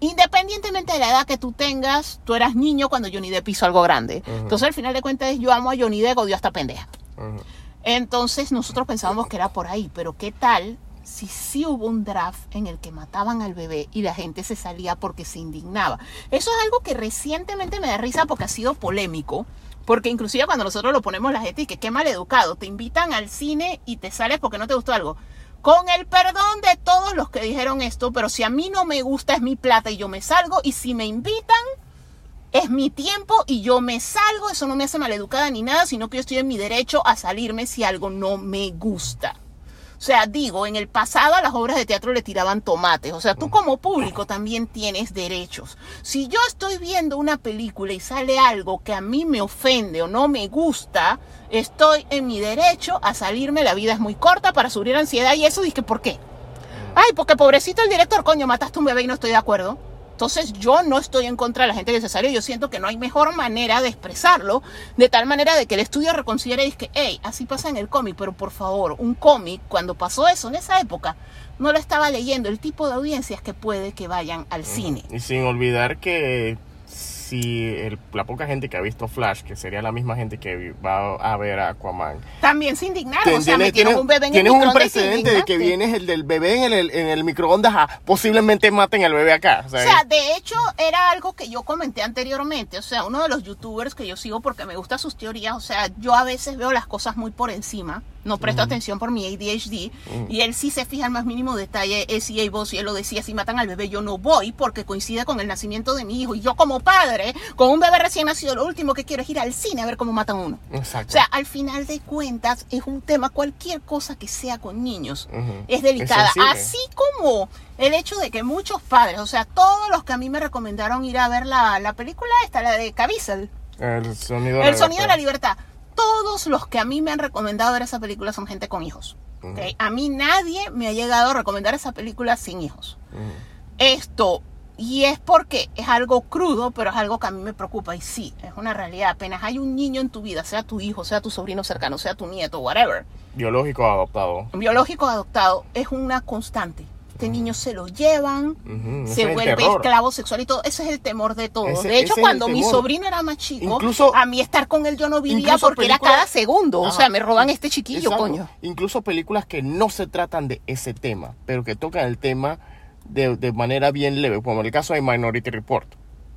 [0.00, 3.82] independientemente de la edad que tú tengas, tú eras niño cuando Johnny Depp hizo algo
[3.82, 4.22] grande.
[4.26, 6.88] Entonces al final de cuentas yo amo a Johnny Depp, odio a esta pendeja.
[7.82, 12.52] Entonces nosotros pensábamos que era por ahí, pero ¿qué tal si sí hubo un draft
[12.54, 15.98] en el que mataban al bebé y la gente se salía porque se indignaba?
[16.30, 19.46] Eso es algo que recientemente me da risa porque ha sido polémico.
[19.84, 23.12] Porque inclusive cuando nosotros lo ponemos la gente y que qué mal educado, te invitan
[23.12, 25.16] al cine y te sales porque no te gustó algo.
[25.62, 29.02] Con el perdón de todos los que dijeron esto, pero si a mí no me
[29.02, 31.56] gusta es mi plata y yo me salgo y si me invitan
[32.52, 36.08] es mi tiempo y yo me salgo, eso no me hace maleducada ni nada, sino
[36.08, 39.34] que yo estoy en mi derecho a salirme si algo no me gusta.
[39.98, 43.12] O sea, digo, en el pasado a las obras de teatro le tiraban tomates.
[43.12, 45.78] O sea, tú como público también tienes derechos.
[46.02, 50.08] Si yo estoy viendo una película y sale algo que a mí me ofende o
[50.08, 51.18] no me gusta,
[51.50, 53.64] estoy en mi derecho a salirme.
[53.64, 56.18] La vida es muy corta para subir ansiedad y eso dije, ¿por qué?
[56.94, 59.78] Ay, porque pobrecito el director, coño, mataste un bebé y no estoy de acuerdo.
[60.16, 62.80] Entonces yo no estoy en contra de la gente que se salió, yo siento que
[62.80, 64.62] no hay mejor manera de expresarlo,
[64.96, 67.76] de tal manera de que el estudio reconsidere y es que, hey, así pasa en
[67.76, 71.16] el cómic, pero por favor, un cómic, cuando pasó eso en esa época,
[71.58, 75.04] no lo estaba leyendo el tipo de audiencias que puede que vayan al cine.
[75.10, 76.56] Y sin olvidar que
[77.28, 80.72] si el- la poca gente que ha visto Flash, que sería la misma gente que
[80.84, 84.32] va a ver a Aquaman, También se indignaron, o sea, Tienes- tienes- un bebé en
[84.32, 85.84] tienes el un precedente de que indignaste.
[85.86, 89.64] viene el del bebé en el, en el microondas a posiblemente maten al bebé acá.
[89.66, 92.78] O sea, O sea, de hecho, era algo que yo comenté anteriormente.
[92.78, 95.54] O sea, uno de los youtubers que yo sigo porque me gustan sus teorías.
[95.56, 98.02] O sea, yo a veces veo las cosas muy por encima.
[98.26, 99.90] No presto atención por mi ADHD.
[100.28, 102.06] Y él sí se fija al más mínimo detalle.
[102.08, 104.84] Es y vos, y él lo decía: si matan al bebé, yo no voy porque
[104.84, 106.34] coincide con el nacimiento de mi hijo.
[106.34, 109.38] Y yo, como padre, con un bebé recién nacido, lo último que quiero es ir
[109.38, 110.58] al cine a ver cómo matan a uno.
[110.72, 111.10] exacto.
[111.10, 115.28] O sea, al final de cuentas, es un tema, cualquier cosa que sea con niños
[115.68, 116.28] es delicada.
[116.28, 116.42] Es.
[116.50, 117.48] Así como
[117.78, 121.04] el hecho de que muchos padres, o sea, todos los que a mí me recomendaron
[121.04, 125.08] ir a ver la, la película esta, la de Caviezel, el sonido El sonido de
[125.08, 125.56] la libertad,
[125.96, 129.16] todos los que a mí me han recomendado ver esa película son gente con hijos.
[129.78, 132.98] A mí nadie me ha llegado a recomendar esa película sin hijos.
[133.78, 134.42] Esto,
[134.76, 137.94] y es porque es algo crudo, pero es algo que a mí me preocupa.
[137.94, 139.10] Y sí, es una realidad.
[139.10, 142.14] Apenas hay un niño en tu vida, sea tu hijo, sea tu sobrino cercano, sea
[142.14, 144.48] tu nieto, whatever, Biológico adoptado.
[144.52, 146.86] biológico adoptado, es una constante.
[147.16, 148.56] Este niño se lo llevan,
[149.06, 150.62] se es vuelve esclavo sexual y todo.
[150.64, 151.70] Ese es el temor de todos.
[151.80, 154.96] Ese- de hecho, cuando mi sobrino era más chico, Incluso- a mí estar con él
[154.96, 156.80] yo no vivía porque era cada segundo.
[156.82, 158.18] O sea, me roban este chiquillo, Exacto.
[158.22, 158.48] coño.
[158.62, 162.58] Incluso películas que no se tratan de ese tema, pero que tocan el tema
[163.08, 165.86] de, de manera bien leve, como en el caso de Minority Report.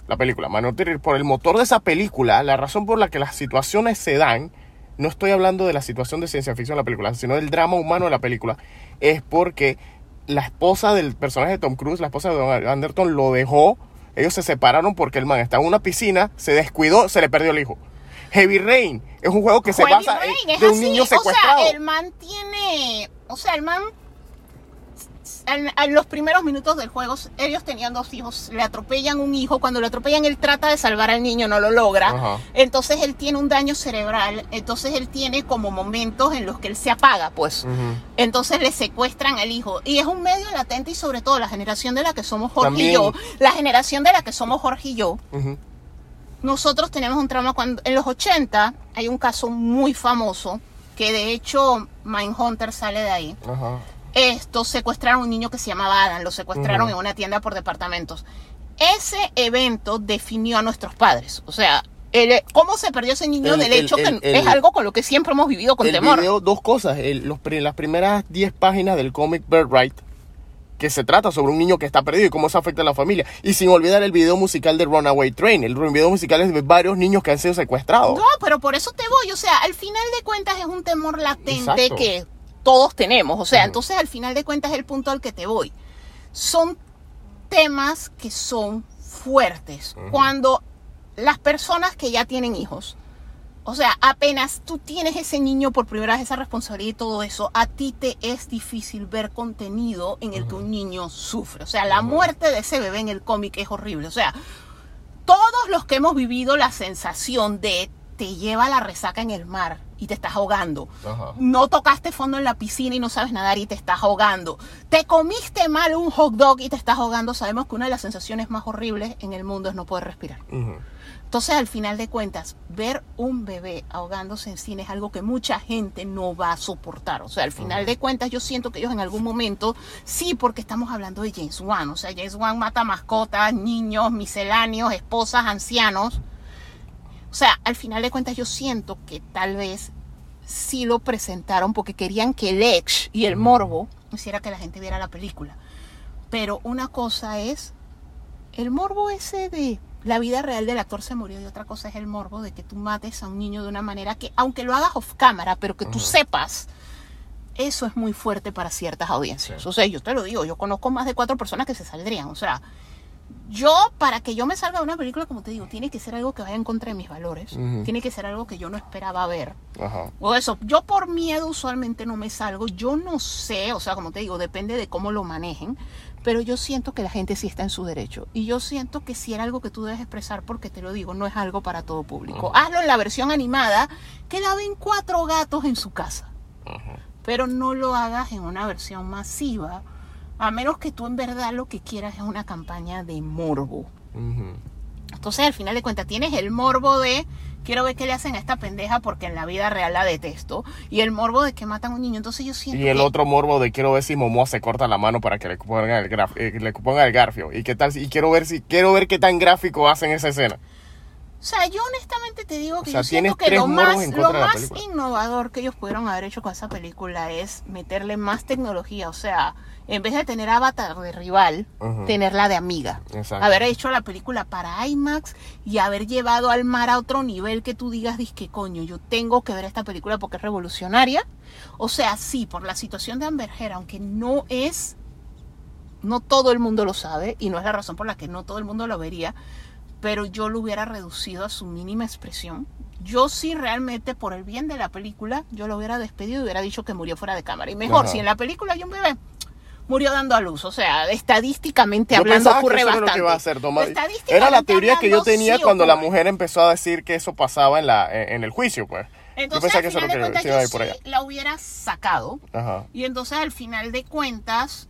[0.07, 3.35] La película Minority Report, el motor de esa película, la razón por la que las
[3.35, 4.51] situaciones se dan,
[4.97, 7.75] no estoy hablando de la situación de ciencia ficción de la película, sino del drama
[7.75, 8.57] humano de la película,
[8.99, 9.77] es porque
[10.29, 13.77] la esposa del personaje de Tom Cruise, la esposa de Don Anderton, lo dejó.
[14.15, 17.51] Ellos se separaron porque el man estaba en una piscina, se descuidó, se le perdió
[17.51, 17.77] el hijo.
[18.31, 20.81] Heavy Rain es un juego que se Heavy basa Rain, en- de un así.
[20.81, 21.57] niño secuestrado.
[21.59, 23.09] O sea, el man tiene.
[23.27, 23.81] O sea, el man.
[25.55, 28.49] En, en los primeros minutos del juego, ellos tenían dos hijos.
[28.51, 29.59] Le atropellan un hijo.
[29.59, 32.09] Cuando le atropellan, él trata de salvar al niño, no lo logra.
[32.09, 32.37] Ajá.
[32.53, 34.45] Entonces él tiene un daño cerebral.
[34.51, 37.65] Entonces él tiene como momentos en los que él se apaga, pues.
[38.17, 39.81] Entonces le secuestran al hijo.
[39.83, 42.67] Y es un medio latente y sobre todo la generación de la que somos Jorge
[42.67, 42.89] También.
[42.89, 43.13] y yo.
[43.39, 45.17] La generación de la que somos Jorge y yo
[46.41, 50.59] nosotros tenemos un trauma cuando en los 80 hay un caso muy famoso
[50.95, 53.35] que de hecho Mindhunter sale de ahí.
[53.47, 53.79] Ajá.
[54.13, 56.91] Esto secuestraron a un niño que se llamaba Adam, lo secuestraron Ujú.
[56.91, 58.25] en una tienda por departamentos.
[58.97, 63.59] Ese evento definió a nuestros padres, o sea, el- cómo se perdió ese niño El-
[63.59, 66.19] del el- hecho que el- es algo con lo que siempre hemos vivido con temor.
[66.19, 66.97] video, dos cosas.
[66.97, 69.93] Los, las primeras 10 páginas del cómic Birthright,
[70.79, 72.93] que se trata sobre un niño que está perdido y cómo eso afecta a la
[72.95, 73.25] familia.
[73.43, 75.65] Y sin olvidar el video musical de Runaway Train.
[75.65, 78.17] El video musical es de varios niños que han sido secuestrados.
[78.17, 79.29] No, pero por eso te voy.
[79.31, 81.95] O sea, al final de cuentas es un temor latente Exacto.
[81.97, 82.25] que
[82.63, 83.39] todos tenemos.
[83.39, 83.67] O sea, Ujú.
[83.67, 85.71] entonces al final de cuentas es el punto al que te voy.
[86.31, 86.77] Son
[87.49, 89.95] temas que son fuertes.
[90.11, 90.63] Cuando
[91.15, 92.95] las personas que ya tienen hijos,
[93.63, 97.51] o sea, apenas tú tienes ese niño por primera vez, esa responsabilidad y todo eso,
[97.53, 101.63] a ti te es difícil ver contenido en el que un niño sufre.
[101.63, 104.07] O sea, la muerte de ese bebé en el cómic es horrible.
[104.07, 104.33] O sea,
[105.25, 109.79] todos los que hemos vivido la sensación de te lleva la resaca en el mar
[109.99, 110.87] y te estás ahogando.
[111.05, 111.33] Ajá.
[111.37, 114.57] No tocaste fondo en la piscina y no sabes nadar y te estás ahogando.
[114.89, 117.33] Te comiste mal un hot dog y te estás ahogando.
[117.33, 120.39] Sabemos que una de las sensaciones más horribles en el mundo es no poder respirar.
[120.51, 120.75] Ujú.
[121.29, 125.59] Entonces, al final de cuentas, ver un bebé ahogándose en cine es algo que mucha
[125.59, 127.21] gente no va a soportar.
[127.21, 129.75] O sea, al final de cuentas, yo siento que ellos en algún momento,
[130.05, 131.91] sí, porque estamos hablando de James Wan.
[131.91, 136.19] O sea, James Wan mata mascotas, niños, misceláneos, esposas, ancianos.
[137.31, 139.91] O sea, al final de cuentas, yo siento que tal vez
[140.45, 144.79] sí lo presentaron porque querían que el Edge y el morbo hiciera que la gente
[144.79, 145.55] viera la película.
[146.29, 147.73] Pero una cosa es
[148.53, 151.95] el morbo ese de la vida real del actor se murió y otra cosa es
[151.95, 154.75] el morbo de que tú mates a un niño de una manera que, aunque lo
[154.75, 156.67] hagas off cámara, pero que tú sepas,
[157.55, 159.61] eso es muy fuerte para ciertas audiencias.
[159.61, 159.67] Sí.
[159.67, 162.29] O sea, yo te lo digo, yo conozco más de cuatro personas que se saldrían.
[162.29, 162.61] O sea,
[163.49, 166.13] Yo, para que yo me salga de una película, como te digo, tiene que ser
[166.13, 167.53] algo que vaya en contra de mis valores.
[167.53, 167.83] Ujú.
[167.83, 169.55] Tiene que ser algo que yo no esperaba ver.
[169.81, 170.11] Ajá.
[170.19, 172.67] O eso, yo por miedo usualmente no me salgo.
[172.67, 175.77] Yo no sé, o sea, como te digo, depende de cómo lo manejen.
[176.23, 178.27] Pero yo siento que la gente sí está en su derecho.
[178.33, 181.13] Y yo siento que si era algo que tú debes expresar, porque te lo digo,
[181.13, 182.51] no es algo para todo público.
[182.53, 183.89] Hazlo en la versión animada,
[184.27, 186.29] que la ven cuatro gatos en su casa.
[187.23, 189.81] Pero no lo hagas en una versión masiva,
[190.39, 193.85] a menos que tú en verdad lo que quieras es una campaña de morbo.
[195.13, 197.25] Entonces, al final de cuentas, tienes el morbo de
[197.63, 200.63] quiero ver qué le hacen a esta pendeja porque en la vida real la detesto.
[200.89, 202.17] Y el morbo de que matan a un niño.
[202.17, 204.87] Entonces, yo siento Y el que- otro morbo de quiero ver si Momoa se corta
[204.87, 207.51] la mano para que le pongan el, graf- eh, le pongan el garfio.
[207.51, 210.29] Y qué tal si- y quiero ver si quiero ver qué tan gráfico hacen esa
[210.29, 210.57] escena.
[211.39, 214.33] O sea, yo honestamente te digo que O sea, yo siento que lo más, lo
[214.33, 219.07] más innovador que ellos pudieron haber hecho con esa película es meterle más tecnología.
[219.09, 219.55] O sea,
[219.89, 221.65] en vez de tener Avatar de rival,
[222.05, 223.01] tenerla de amiga.
[223.11, 223.43] Exacto.
[223.43, 225.35] Haber hecho la película para IMAX
[225.65, 229.41] y haber llevado al mar a otro nivel que tú digas, que coño, yo tengo
[229.41, 231.25] que ver esta película porque es revolucionaria.
[231.79, 234.95] O sea, sí, por la situación de Amber Heard, aunque no es
[236.03, 238.43] no todo el mundo lo sabe y no es la razón por la que no
[238.43, 239.33] todo el mundo lo vería,
[240.01, 242.67] pero yo lo hubiera reducido a su mínima expresión.
[243.01, 246.61] Yo sí realmente por el bien de la película, yo lo hubiera despedido y hubiera
[246.61, 247.71] dicho que murió fuera de cámara.
[247.71, 248.11] Y mejor, Ajá.
[248.11, 249.17] si en la película hay un bebé,
[249.89, 250.63] murió dando a luz.
[250.63, 253.13] O sea, estadísticamente Yo hablando pensaba que ocurre eso era lo bastante.
[253.13, 253.89] que iba a hacer, Tomás.
[254.27, 256.07] Era la teoría que yo hablando, tenía sí cuando la ocurre.
[256.07, 259.07] mujer empezó a decir que eso pasaba en la en, en el juicio, pues.
[259.07, 260.69] yo Entonces, pensaba al que eso era final de que cuentas, iba a yo ir
[260.69, 260.95] por allá.
[260.95, 262.39] sí la hubiera sacado.
[262.53, 262.85] Ajá.
[262.93, 264.88] Y entonces al final de cuentas,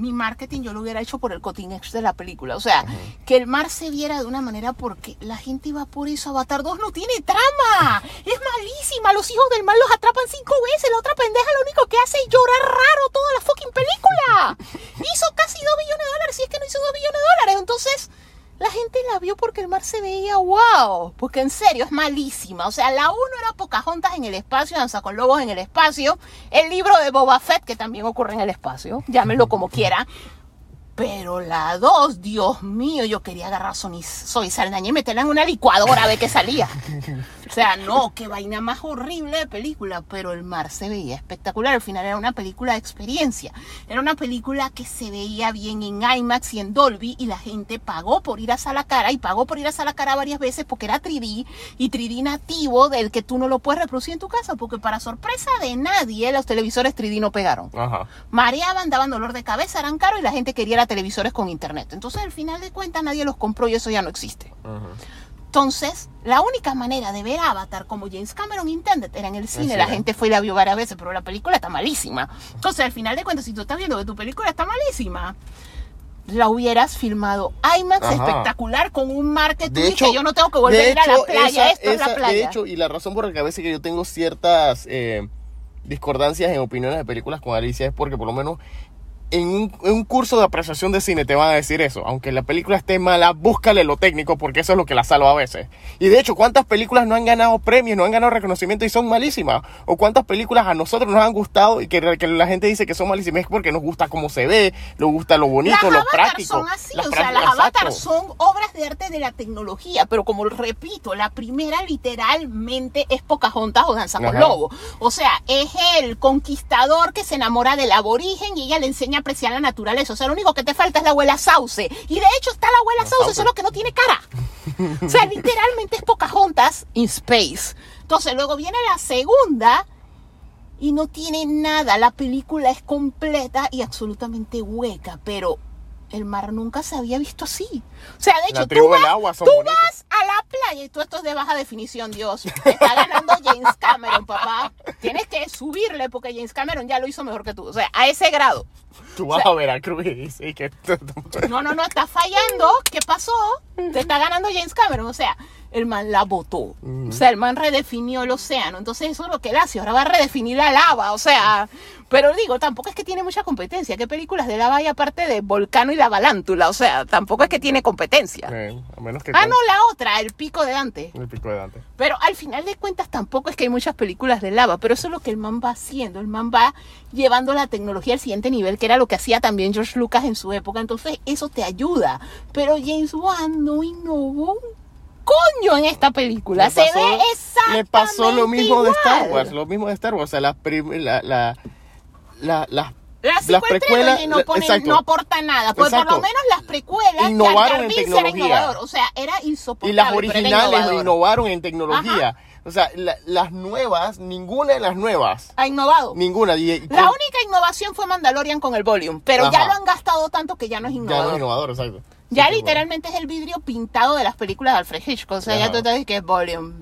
[0.00, 2.56] mi marketing yo lo hubiera hecho por el cutting edge de la película.
[2.56, 2.84] O sea,
[3.26, 6.30] que el mar se viera de una manera porque la gente iba por eso.
[6.30, 8.02] Avatar 2 no tiene trama.
[8.24, 9.12] Es malísima.
[9.12, 10.90] Los hijos del mar los atrapan cinco veces.
[10.90, 14.56] La otra pendeja lo único que hace es llorar raro toda la fucking película.
[14.94, 16.36] Hizo casi 2 billones de dólares.
[16.36, 17.56] Si es que no hizo 2 billones de dólares.
[17.60, 18.10] Entonces...
[18.58, 22.66] La gente la vio porque el mar se veía wow, porque en serio es malísima.
[22.66, 26.18] O sea, la 1 era Pocahontas en el espacio, Danza con Lobos en el espacio,
[26.50, 30.06] el libro de Boba Fett que también ocurre en el espacio, llámenlo como quiera.
[30.96, 35.44] Pero la 2, Dios mío, yo quería agarrar Sony, Soy Saldaña y meterla en una
[35.44, 36.68] licuadora a ver qué salía.
[37.48, 41.74] O sea, no, qué vaina más horrible de película, pero el mar se veía espectacular.
[41.74, 43.52] Al final era una película de experiencia.
[43.88, 47.78] Era una película que se veía bien en IMAX y en Dolby y la gente
[47.78, 50.64] pagó por ir a Sala Cara y pagó por ir a Sala Cara varias veces
[50.64, 51.46] porque era 3D
[51.76, 55.00] y 3D nativo del que tú no lo puedes reproducir en tu casa porque para
[55.00, 58.08] sorpresa de nadie los televisores 3D no pegaron Ajá.
[58.30, 61.92] mareaban, daban dolor de cabeza, eran caros y la gente quería televisores con internet.
[61.92, 64.52] Entonces, al final de cuentas, nadie los compró y eso ya no existe.
[64.64, 64.80] Ajá.
[65.48, 69.64] Entonces, la única manera de ver Avatar como James Cameron intended era en el cine.
[69.64, 69.76] cine.
[69.78, 72.28] La gente fue y la vio varias veces, pero la película está malísima.
[72.54, 75.34] Entonces, al final de cuentas, si tú estás viendo que tu película está malísima,
[76.26, 78.14] la hubieras filmado IMAX Ajá.
[78.14, 81.06] espectacular con un marketing De hecho, que yo no tengo que volver a ir a
[81.06, 81.48] la playa.
[81.48, 82.34] esa- Esto es esa- la playa.
[82.36, 85.26] De hecho, y la razón por la que a veces que yo tengo ciertas eh,
[85.84, 88.58] discordancias en opiniones de películas con Alicia es porque por lo menos
[89.30, 92.02] en un, en un curso de apreciación de cine te van a decir eso.
[92.06, 95.30] Aunque la película esté mala, búscale lo técnico porque eso es lo que la salva
[95.30, 95.68] a veces.
[95.98, 99.08] Y de hecho, ¿cuántas películas no han ganado premios, no han ganado reconocimiento y son
[99.08, 99.62] malísimas?
[99.86, 102.94] ¿O cuántas películas a nosotros nos han gustado y que, que la gente dice que
[102.94, 103.42] son malísimas?
[103.42, 106.58] Es porque nos gusta cómo se ve, nos gusta lo bonito, las lo práctico.
[106.58, 107.44] son así, Las o sea, las.
[107.48, 113.22] Avatar son obras de arte de la tecnología, pero como repito, la primera literalmente es
[113.22, 114.38] Pocahontas o Danza con.
[114.38, 114.70] Lobo.
[115.00, 119.52] O sea, es el conquistador que se enamora del aborigen y ella le enseña apreciar
[119.52, 120.12] la naturaleza.
[120.12, 121.88] O sea, lo único que te falta es la abuela Sauce.
[122.08, 123.34] Y de hecho está la abuela La Sauce, Sauce.
[123.36, 124.20] solo que no tiene cara.
[125.04, 127.74] O sea, literalmente es Pocahontas in space.
[128.02, 129.86] Entonces, luego viene la segunda
[130.78, 131.98] y no tiene nada.
[131.98, 135.58] La película es completa y absolutamente hueca, pero
[136.10, 137.82] el mar nunca se había visto así.
[138.18, 139.74] O sea, de hecho, tú, vas, agua son tú bonitos.
[139.82, 142.42] vas a la playa y tú esto es de baja definición, Dios.
[142.62, 144.72] Te está ganando James Cameron, papá.
[145.00, 147.64] Tienes que subirle porque James Cameron ya lo hizo mejor que tú.
[147.64, 148.66] O sea, a ese grado.
[149.16, 150.70] Tú vas a Veracruz y dices que...
[151.48, 152.70] No, no, no, está fallando.
[152.90, 153.32] ¿Qué pasó?
[153.76, 155.06] Te está ganando James Cameron.
[155.06, 155.36] O sea,
[155.70, 156.74] el man la botó.
[157.08, 158.78] O sea, el man redefinió el océano.
[158.78, 159.78] Entonces, eso es lo que él hace.
[159.78, 161.12] Ahora va a redefinir la lava.
[161.12, 161.68] O sea,
[162.08, 163.96] pero digo, tampoco es que tiene mucha competencia.
[163.98, 166.68] ¿Qué películas de lava hay aparte de Volcano y la Balántula?
[166.68, 168.48] O sea, tampoco es que tiene competencia.
[168.50, 169.32] Eh, a menos que...
[169.34, 171.10] Ah, con- no, la otra, el pico de Dante.
[171.14, 171.82] El pico de Dante.
[171.96, 175.08] Pero al final de cuentas tampoco es que hay muchas películas de lava, pero eso
[175.08, 176.20] es lo que el man va haciendo.
[176.20, 176.74] El man va
[177.12, 180.34] llevando la tecnología al siguiente nivel, que era lo que hacía también George Lucas en
[180.34, 180.80] su época.
[180.80, 182.20] Entonces eso te ayuda.
[182.52, 184.56] Pero James Wan no innovó
[185.28, 186.64] coño en esta película.
[186.64, 189.30] Le Se pasó- ve exactamente Le pasó lo mismo de Star.
[189.30, 190.24] Wars, lo mismo de Star Wars.
[190.24, 191.56] O sea, las la, la,
[192.40, 192.66] la-
[193.20, 194.36] las Las, precuelas no,
[194.84, 198.76] no aportan nada, porque por lo menos las precuelas innovaron en tecnología.
[198.80, 199.92] O sea, era insoportable.
[199.92, 202.36] Y las originales innovaron en tecnología.
[202.64, 202.90] O sea,
[203.26, 205.52] las nuevas, ninguna de las nuevas.
[205.56, 206.12] Ha innovado.
[206.14, 206.54] Ninguna.
[206.54, 206.60] la
[207.10, 210.78] única innovación fue Mandalorian con el volume, pero ya lo han gastado tanto que ya
[210.78, 211.18] no es innovador.
[211.18, 212.02] Ya no es innovador, exacto.
[212.30, 215.38] Ya literalmente es el vidrio pintado de las películas de Alfred Hitchcock.
[215.38, 216.74] O sea, ya tú te dices que es volume.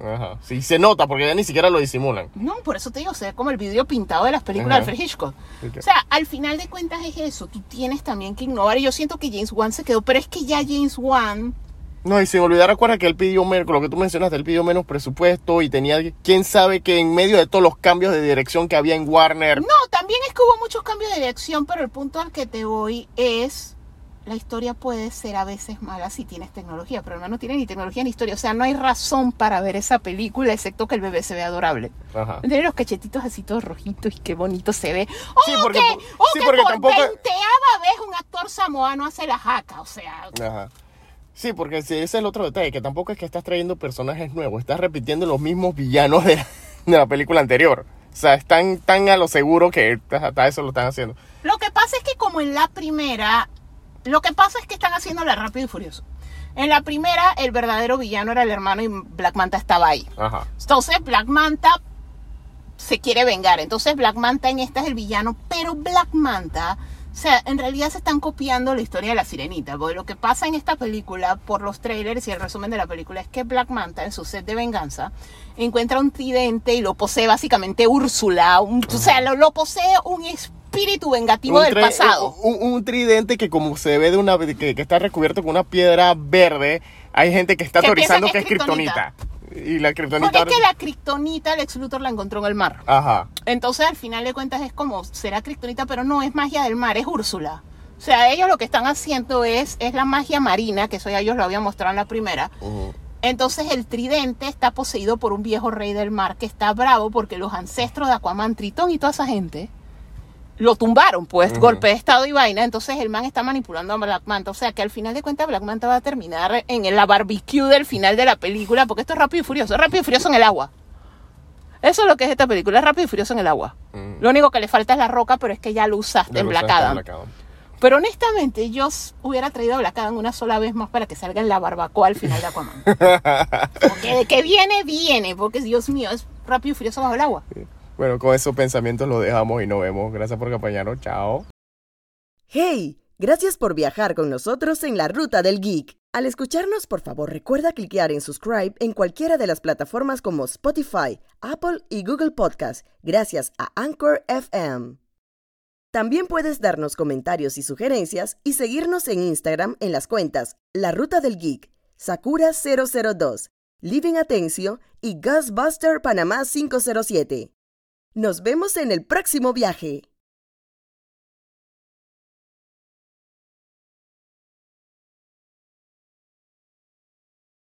[0.00, 0.38] Ajá.
[0.42, 2.28] Sí, se nota porque ya ni siquiera lo disimulan.
[2.34, 4.92] No, por eso te digo, se ve como el vidrio pintado de las películas de
[4.92, 5.34] Alfred Hitchcock.
[5.76, 7.48] O sea, al final de cuentas es eso.
[7.48, 8.78] Tú tienes también que innovar.
[8.78, 11.54] Y yo siento que James Wan se quedó, pero es que ya James Wan.
[12.04, 14.64] No, y sin olvidar, recuerda que él pidió menos, lo que tú mencionaste, él pidió
[14.64, 18.66] menos presupuesto y tenía, quién sabe que en medio de todos los cambios de dirección
[18.66, 19.60] que había en Warner.
[19.60, 22.64] No, también es que hubo muchos cambios de dirección, pero el punto al que te
[22.64, 23.76] voy es
[24.24, 28.04] la historia puede ser a veces mala si tienes tecnología, pero no tiene ni tecnología
[28.04, 28.34] ni historia.
[28.34, 31.42] O sea, no hay razón para ver esa película, excepto que el bebé se ve
[31.42, 31.90] adorable.
[32.40, 35.08] Tiene los cachetitos así todos rojitos y qué bonito se ve.
[35.34, 36.94] O sí, porque, que, o sí, que porque por tampoco...
[36.94, 40.30] vez un actor samoano hace la jaca, o sea...
[40.40, 40.68] Ajá.
[41.34, 44.60] Sí, porque ese es el otro detalle, que tampoco es que estás trayendo personajes nuevos,
[44.60, 46.44] estás repitiendo los mismos villanos de,
[46.86, 47.86] la película anterior.
[48.12, 51.16] O sea, están tan a lo seguro que hasta eso lo están haciendo.
[51.42, 53.48] Lo que pasa es que como en la primera
[54.04, 56.04] lo que pasa es que están haciendo la Rápido y Furioso.
[56.54, 60.06] En la primera, el verdadero villano era el hermano y Black Manta estaba ahí.
[60.60, 61.80] Entonces, Black Manta
[62.76, 63.60] se quiere vengar.
[63.60, 66.76] Entonces, Black Manta en esta es el villano, pero Black Manta,
[67.12, 69.76] o sea, en realidad se están copiando la historia de la sirenita.
[69.76, 72.86] Porque lo que pasa en esta película, por los trailers y el resumen de la
[72.86, 75.12] película, es que Black Manta, en su set de venganza,
[75.56, 78.60] encuentra un tridente y lo posee básicamente Úrsula.
[78.62, 82.34] o sea, lo, lo posee un espíritu vengativo del pasado.
[82.42, 86.80] Un, tridente que como se ve de una que, está recubierto con una piedra verde,
[87.12, 89.12] hay gente que está teorizando que es kriptonita.
[89.54, 90.38] Y la kriptonita.
[90.38, 92.80] es que la kriptonita, Lex Luthor la encontró en el mar.
[92.86, 93.28] Ajá.
[93.46, 96.96] Entonces, al final de cuentas, es como, será kriptonita, pero no es magia del mar,
[96.96, 97.62] es Úrsula.
[97.98, 101.20] O sea, ellos lo que están haciendo es, es la magia marina, que eso ya
[101.20, 102.50] ellos lo habían mostrado en la primera.
[103.22, 107.38] Entonces el tridente está poseído por un viejo rey del mar que está bravo porque
[107.38, 109.70] los ancestros de Aquaman, Tritón y toda esa gente
[110.62, 112.62] lo tumbaron, pues, golpe de estado y vaina.
[112.62, 114.52] Entonces el man está manipulando a Black Manta.
[114.52, 117.62] O sea que al final de cuentas Black Manta va a terminar en la barbecue
[117.68, 120.34] del final de la película, porque esto es rápido y furioso, rápido y furioso en
[120.34, 120.70] el agua.
[121.82, 123.74] Eso es lo que es esta película, es rápido y furioso en el agua.
[124.20, 126.48] Lo único que le falta es la roca, pero es que ya lo usaste en
[126.48, 127.02] Black Adam.
[127.80, 128.88] Pero honestamente, yo
[129.22, 132.06] hubiera traído a Black Adam una sola vez más para que salga en la barbacoa
[132.06, 132.84] al final de Aquaman.
[132.84, 137.42] porque de que viene, viene, porque Dios mío, es rápido y furioso bajo el agua.
[137.96, 140.12] Bueno, con esos pensamientos lo dejamos y nos vemos.
[140.12, 141.00] Gracias por acompañarnos.
[141.00, 141.46] Chao.
[142.46, 142.98] ¡Hey!
[143.18, 145.96] Gracias por viajar con nosotros en la ruta del geek.
[146.12, 151.20] Al escucharnos, por favor, recuerda cliquear en subscribe en cualquiera de las plataformas como Spotify,
[151.40, 154.98] Apple y Google Podcast, gracias a Anchor FM.
[155.92, 161.20] También puedes darnos comentarios y sugerencias y seguirnos en Instagram en las cuentas La Ruta
[161.20, 163.50] del Geek, Sakura002,
[163.82, 167.52] Living Atencio y Ghostbuster Panamá 507.
[168.14, 170.02] Nos vemos en el próximo viaje.